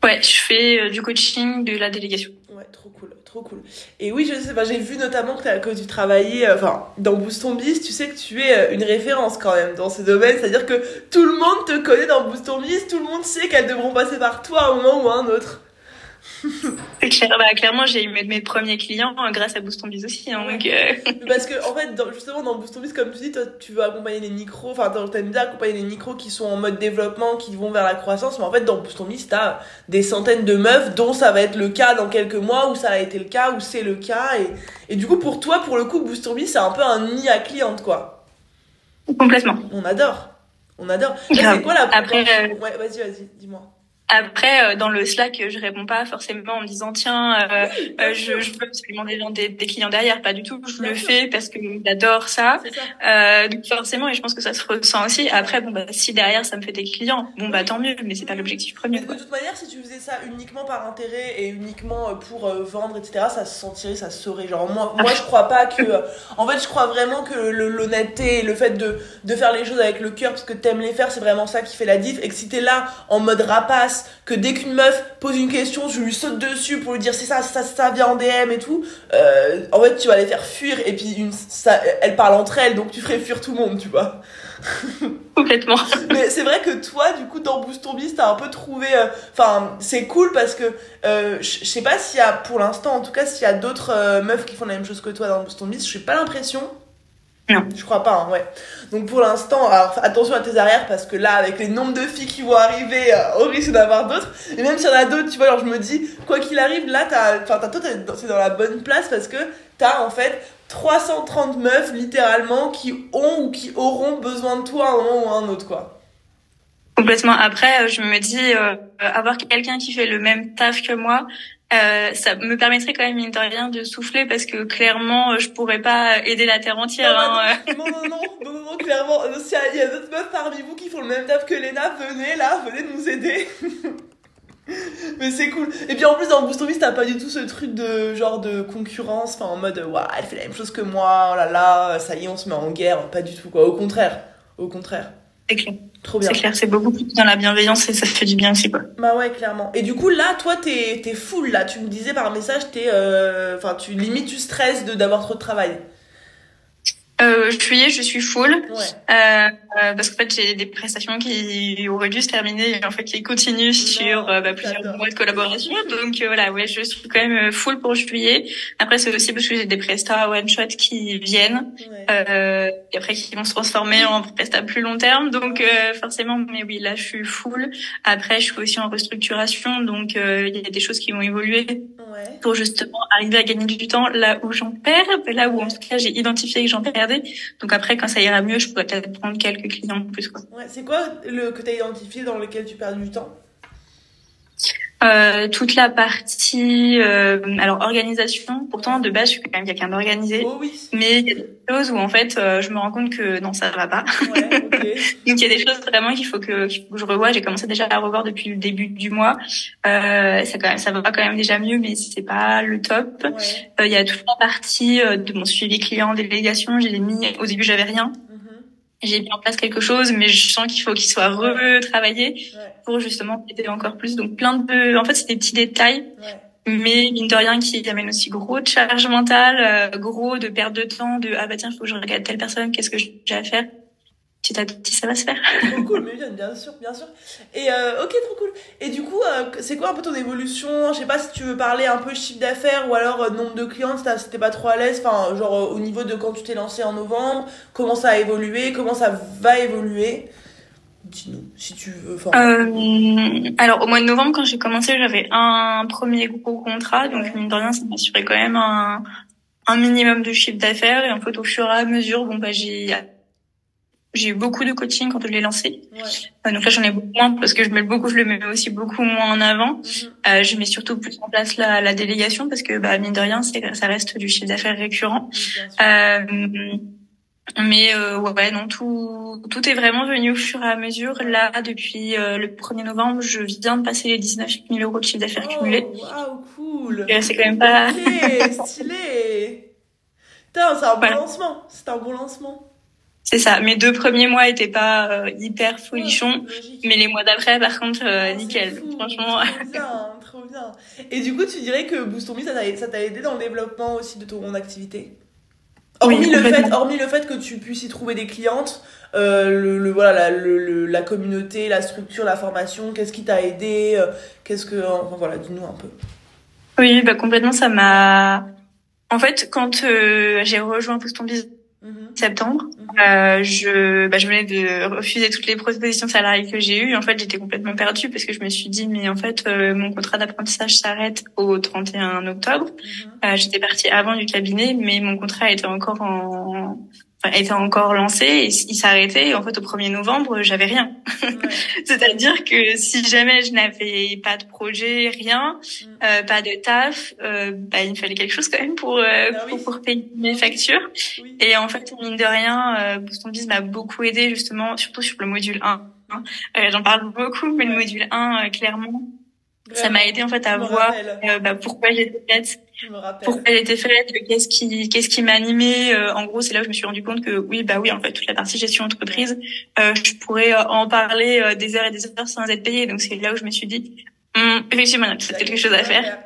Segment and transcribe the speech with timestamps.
[0.02, 2.32] Ouais, je fais euh, du coaching, de la délégation.
[2.52, 3.62] Ouais, trop cool, trop cool.
[4.00, 7.42] Et oui, je sais j'ai vu notamment que, que tu travaillais, euh, enfin, dans Boost
[7.42, 10.36] Ton Biz, tu sais que tu es euh, une référence quand même dans ce domaine,
[10.40, 13.48] c'est-à-dire que tout le monde te connaît dans Boost Ton Biz, tout le monde sait
[13.48, 15.60] qu'elles devront passer par toi à un moment ou à un autre.
[17.00, 20.32] Clair, bah, clairement, j'ai eu mes, premiers clients euh, grâce à Boost on Biz aussi.
[20.32, 20.92] hein, donc, euh,
[21.26, 23.82] Parce que, en fait, dans- justement, dans Boost Biz, comme tu dis, toi, tu veux
[23.82, 27.54] accompagner les micros, enfin, t'aimes bien accompagner les micros qui sont en mode développement, qui
[27.56, 30.94] vont vers la croissance, mais en fait, dans Boost Biz, t'as des centaines de meufs,
[30.94, 33.52] dont ça va être le cas dans quelques mois, où ça a été le cas,
[33.52, 36.52] où c'est le cas, et, et du coup, pour toi, pour le coup, Boost Biz,
[36.52, 38.24] c'est un peu un nid à clientes, quoi.
[39.18, 39.58] complètement.
[39.72, 40.28] On adore.
[40.78, 41.14] On adore.
[41.28, 43.62] C'est quoi la Après, euh, Ouais, vas-y, vas-y, dis-moi.
[44.14, 47.96] Après, euh, dans le Slack, je réponds pas forcément en me disant tiens, euh, Oui,
[48.00, 50.20] euh, je, je veux absolument des, des, des clients derrière.
[50.20, 50.60] Pas du tout.
[50.68, 51.08] Je Bien le sûr.
[51.08, 52.60] fais parce que j'adore ça.
[53.06, 55.28] Euh, donc forcément, et je pense que ça se ressent aussi.
[55.30, 57.96] Après, bon bah si derrière ça me fait des clients, bon bah tant mieux.
[58.04, 59.00] Mais c'est pas l'objectif Mais premier.
[59.00, 62.98] de toute manière, si tu faisais ça uniquement par intérêt et uniquement euh, pour vendre,
[62.98, 64.46] etc., ça se sentirait, ça se saurait.
[64.46, 65.82] Genre, moi, moi je crois pas que.
[66.36, 69.80] En fait, je crois vraiment que l'honnêteté et le fait de, de faire les choses
[69.80, 72.18] avec le cœur parce que t'aimes les faire, c'est vraiment ça qui fait la diff.
[72.22, 75.88] Et que si t'es là en mode rapace, que dès qu'une meuf pose une question,
[75.88, 78.16] je lui saute dessus pour lui dire c'est ça, c'est ça, c'est ça, viens en
[78.16, 78.84] DM et tout,
[79.14, 82.58] euh, en fait, tu vas les faire fuir et puis une, ça, elles parlent entre
[82.58, 84.20] elles, donc tu ferais fuir tout le monde, tu vois.
[85.34, 85.74] Complètement.
[86.10, 88.86] Mais c'est vrai que toi, du coup, dans Boost Ton Biz, t'as un peu trouvé.
[88.94, 90.64] euh, Enfin, c'est cool parce que
[91.04, 93.54] euh, je sais pas s'il y a, pour l'instant, en tout cas, s'il y a
[93.54, 95.58] d'autres euh, meufs qui font la même chose que toi dans Boost.
[95.60, 96.62] Je n'ai pas l'impression.
[97.50, 97.64] Non.
[97.74, 98.44] Je crois pas, hein, ouais.
[98.92, 102.02] Donc pour l'instant, alors attention à tes arrières parce que là, avec les nombres de
[102.02, 104.30] filles qui vont arriver, euh, on risque d'avoir d'autres.
[104.56, 106.58] Et même s'il y en a d'autres, tu vois, alors je me dis, quoi qu'il
[106.58, 109.38] arrive, là, t'as, enfin, toi, c'est dans la bonne place parce que
[109.78, 114.90] t'as en fait 330 meufs littéralement qui ont ou qui auront besoin de toi à
[114.90, 115.98] un moment ou à un autre, quoi.
[116.94, 117.32] Complètement.
[117.32, 121.26] Après, euh, je me dis euh, avoir quelqu'un qui fait le même taf que moi.
[121.72, 125.38] Euh, ça me permettrait quand même mine de rien de souffler parce que clairement euh,
[125.38, 127.12] je pourrais pas aider la terre entière.
[127.12, 129.22] Non, hein, bah non, non, non, non, non, non, clairement.
[129.24, 131.24] euh, S'il y a- il y a, d'autres meufs parmi vous qui font le même
[131.24, 133.48] taf que Léna, venez là, venez nous aider.
[135.18, 135.68] Mais c'est cool.
[135.88, 138.38] Et puis en plus, dans Boost Office, t'as pas du tout ce truc de genre
[138.40, 141.50] de concurrence, enfin en mode, waouh, elle fait la même chose que moi, oh là
[141.50, 143.10] là, ça y est, on se met en guerre.
[143.10, 143.66] Pas du tout, quoi.
[143.66, 144.20] Au contraire.
[144.58, 145.12] Au contraire.
[145.50, 145.74] C'est clair.
[146.02, 146.28] Trop bien.
[146.32, 146.56] C'est clair.
[146.56, 148.80] C'est beaucoup plus dans la bienveillance et ça fait du bien aussi quoi.
[148.98, 149.70] Bah ouais, clairement.
[149.74, 151.64] Et du coup, là, toi, t'es t'es full, là.
[151.64, 152.86] Tu me disais par message, t'es.
[152.92, 155.78] euh, Enfin, tu limite, tu stresses de- d'avoir trop de travail.
[157.22, 158.50] Euh, juillet, je suis full.
[158.50, 158.78] Ouais.
[159.10, 159.48] Euh,
[159.82, 163.04] euh, parce qu'en fait, j'ai des prestations qui auraient dû se terminer et en fait
[163.04, 165.72] qui continuent sur euh, bah, plusieurs mois de collaboration.
[165.88, 168.46] Donc euh, voilà, ouais, je suis quand même full pour juillet.
[168.78, 172.06] Après, c'est aussi parce que j'ai des prestats one shot qui viennent Ouais.
[172.10, 175.30] euh, et après qui vont se transformer en prestats plus long terme.
[175.30, 177.70] Donc euh, forcément, mais oui, là, je suis full.
[178.04, 181.20] Après, je suis aussi en restructuration, donc euh, il y a des choses qui vont
[181.22, 181.66] évoluer
[182.12, 182.38] Ouais.
[182.42, 185.78] pour justement arriver à gagner du temps là où j'en perds, là où en tout
[185.88, 186.82] cas j'ai identifié que j'en
[187.60, 190.30] Donc après, quand ça ira mieux, je pourrais peut-être prendre quelques clients en plus.
[190.52, 193.34] Ouais, c'est quoi le que t'as identifié dans lequel tu perds du temps?
[195.02, 198.68] Euh, toute la partie, euh, alors organisation.
[198.70, 200.72] Pourtant de base, je suis quand même quelqu'un d'organisé, Oh oui.
[200.92, 203.40] mais il y a des choses où en fait, euh, je me rends compte que
[203.40, 204.04] non, ça va pas.
[204.32, 204.48] Ouais.
[205.26, 207.32] Donc il y a des choses vraiment qu'il faut que, faut que je revoie.
[207.32, 209.38] J'ai commencé déjà à revoir depuis le début du mois.
[209.88, 213.24] Euh, ça quand même, ça va quand même déjà mieux, mais c'est pas le top.
[213.24, 213.30] Ouais.
[213.80, 216.78] Euh, Il y a toute la partie euh, de mon suivi client, délégation.
[216.78, 218.12] J'ai mis au début, j'avais rien.
[219.02, 222.72] J'ai mis en place quelque chose, mais je sens qu'il faut qu'il soit retravaillé Ouais.
[222.84, 224.14] pour justement aider encore plus.
[224.16, 226.40] Donc plein de, en fait, c'est des petits détails, Ouais.
[226.66, 229.58] mais mine de rien qui amènent aussi gros de charge mentale,
[229.94, 232.38] euh, gros de perte de temps, de ah bah tiens, faut que je regarde telle
[232.38, 233.64] personne, qu'est-ce que j'ai à faire?
[234.52, 235.36] Petit à petit, ça va se faire.
[235.72, 237.06] Trop cool, mais bien, bien sûr, bien sûr.
[237.54, 238.50] Et euh, ok, trop cool.
[238.80, 240.68] Et du coup, euh, c'est quoi un peu ton évolution?
[240.92, 243.54] Je sais pas si tu veux parler un peu chiffre d'affaires ou alors euh, nombre
[243.54, 245.02] de clients, si t'es pas trop à l'aise.
[245.04, 248.18] Enfin, genre euh, au niveau de quand tu t'es lancé en novembre, comment ça a
[248.18, 250.28] évolué, comment ça va évoluer?
[251.04, 252.16] Dis-nous, si tu veux.
[252.34, 257.22] Euh, alors au mois de novembre, quand j'ai commencé, j'avais un premier gros contrat, donc
[257.24, 257.32] Ouais.
[257.34, 259.02] mine de rien, ça m'assurait quand même un,
[259.66, 262.52] un minimum de chiffre d'affaires et en fait au fur et à mesure, bon bah
[262.52, 262.94] j'ai
[264.14, 265.80] j'ai eu beaucoup de coaching quand je l'ai lancé.
[265.92, 266.52] Ouais.
[266.52, 268.70] donc là, j'en ai beaucoup moins parce que je mets beaucoup, je le mets aussi
[268.70, 269.80] beaucoup moins en avant.
[269.80, 270.08] Mm-hmm.
[270.28, 273.20] euh, je mets surtout plus en place la, la délégation parce que, bah, mine de
[273.20, 275.30] rien, ça reste du chiffre d'affaires récurrent.
[275.80, 276.76] euh,
[277.58, 281.14] mais euh, ouais, non, tout, tout est vraiment venu au fur et à mesure.
[281.22, 285.04] Là, depuis euh, le 1er novembre, je viens de passer les 19 000 euros de
[285.04, 285.86] chiffre d'affaires oh, cumulé.
[286.00, 287.06] Waouh, cool.
[287.20, 287.90] c'est quand même pas.
[287.90, 289.74] Stylé, stylé.
[290.52, 291.62] Putain, c'est un bon lancement.
[291.68, 292.71] C'est un bon lancement.
[293.24, 293.60] C'est ça.
[293.60, 296.44] Mes deux premiers mois étaient pas euh, hyper folichons,
[296.84, 298.82] mais les mois d'après, par contre, euh, nickel.
[298.98, 299.38] Franchement.
[299.38, 300.72] Trop bien, trop bien.
[301.10, 302.36] Et du coup, tu dirais que Boost on
[302.76, 305.16] ça t'a aidé dans le développement aussi de ton activité?
[306.00, 308.82] Hormis, le fait, hormis le fait que tu puisses y trouver des clientes,
[309.14, 313.40] euh, le, le, voilà, la, le, la communauté, la structure, la formation, qu'est-ce qui t'a
[313.40, 314.06] aidé euh,
[314.42, 314.84] Qu'est-ce que.
[314.84, 315.88] Enfin voilà, dis-nous un peu.
[316.78, 318.46] Oui, bah complètement, ça m'a.
[319.10, 321.61] En fait, quand euh, j'ai rejoint Boost on Mhm.
[322.18, 322.64] Septembre.
[322.64, 322.86] Mhm.
[323.00, 326.94] Euh, je, bah, je venais de refuser toutes les propositions salariales que j'ai eues.
[326.96, 329.74] En fait, j'étais complètement perdue parce que je me suis dit, mais en fait, euh,
[329.74, 332.66] mon contrat d'apprentissage s'arrête au 31 octobre.
[332.66, 333.12] Mhm.
[333.24, 336.78] Euh, j'étais partie avant du cabinet, mais mon contrat était encore en,
[337.34, 339.34] était encore lancé et il s'arrêtait.
[339.34, 340.90] En fait, au 1er novembre, j'avais rien.
[341.84, 345.86] C'est-à-dire que si jamais je n'avais pas de projet, rien, mm.
[346.04, 349.30] euh, pas de taf, euh, bah, il me fallait quelque chose quand même pour, euh,
[349.30, 350.90] bah pour, payer mes factures.
[351.40, 355.16] Et en fait, mine de rien, euh, Boston Biz m'a beaucoup aidé justement, surtout sur
[355.20, 355.80] le module 1.
[356.56, 359.02] Euh, J'en parle beaucoup, mais le module 1, euh, clairement,
[359.72, 360.92] ça m'a aidé en fait à voir
[361.24, 362.60] euh, bah, pourquoi j'étais faite,
[363.24, 365.94] pourquoi j'étais faite, qu'est-ce qui qu'est-ce qui m'animait.
[365.94, 367.90] Euh, en gros, c'est là où je me suis rendu compte que oui, bah oui,
[367.90, 369.38] en fait, toute la partie gestion entreprise,
[369.78, 372.86] euh, je pourrais euh, en parler des heures et des heures sans être payée.
[372.86, 374.04] Donc c'est là où je me suis dit,
[374.36, 376.18] hum, effectivement, il y a quelque chose à faire.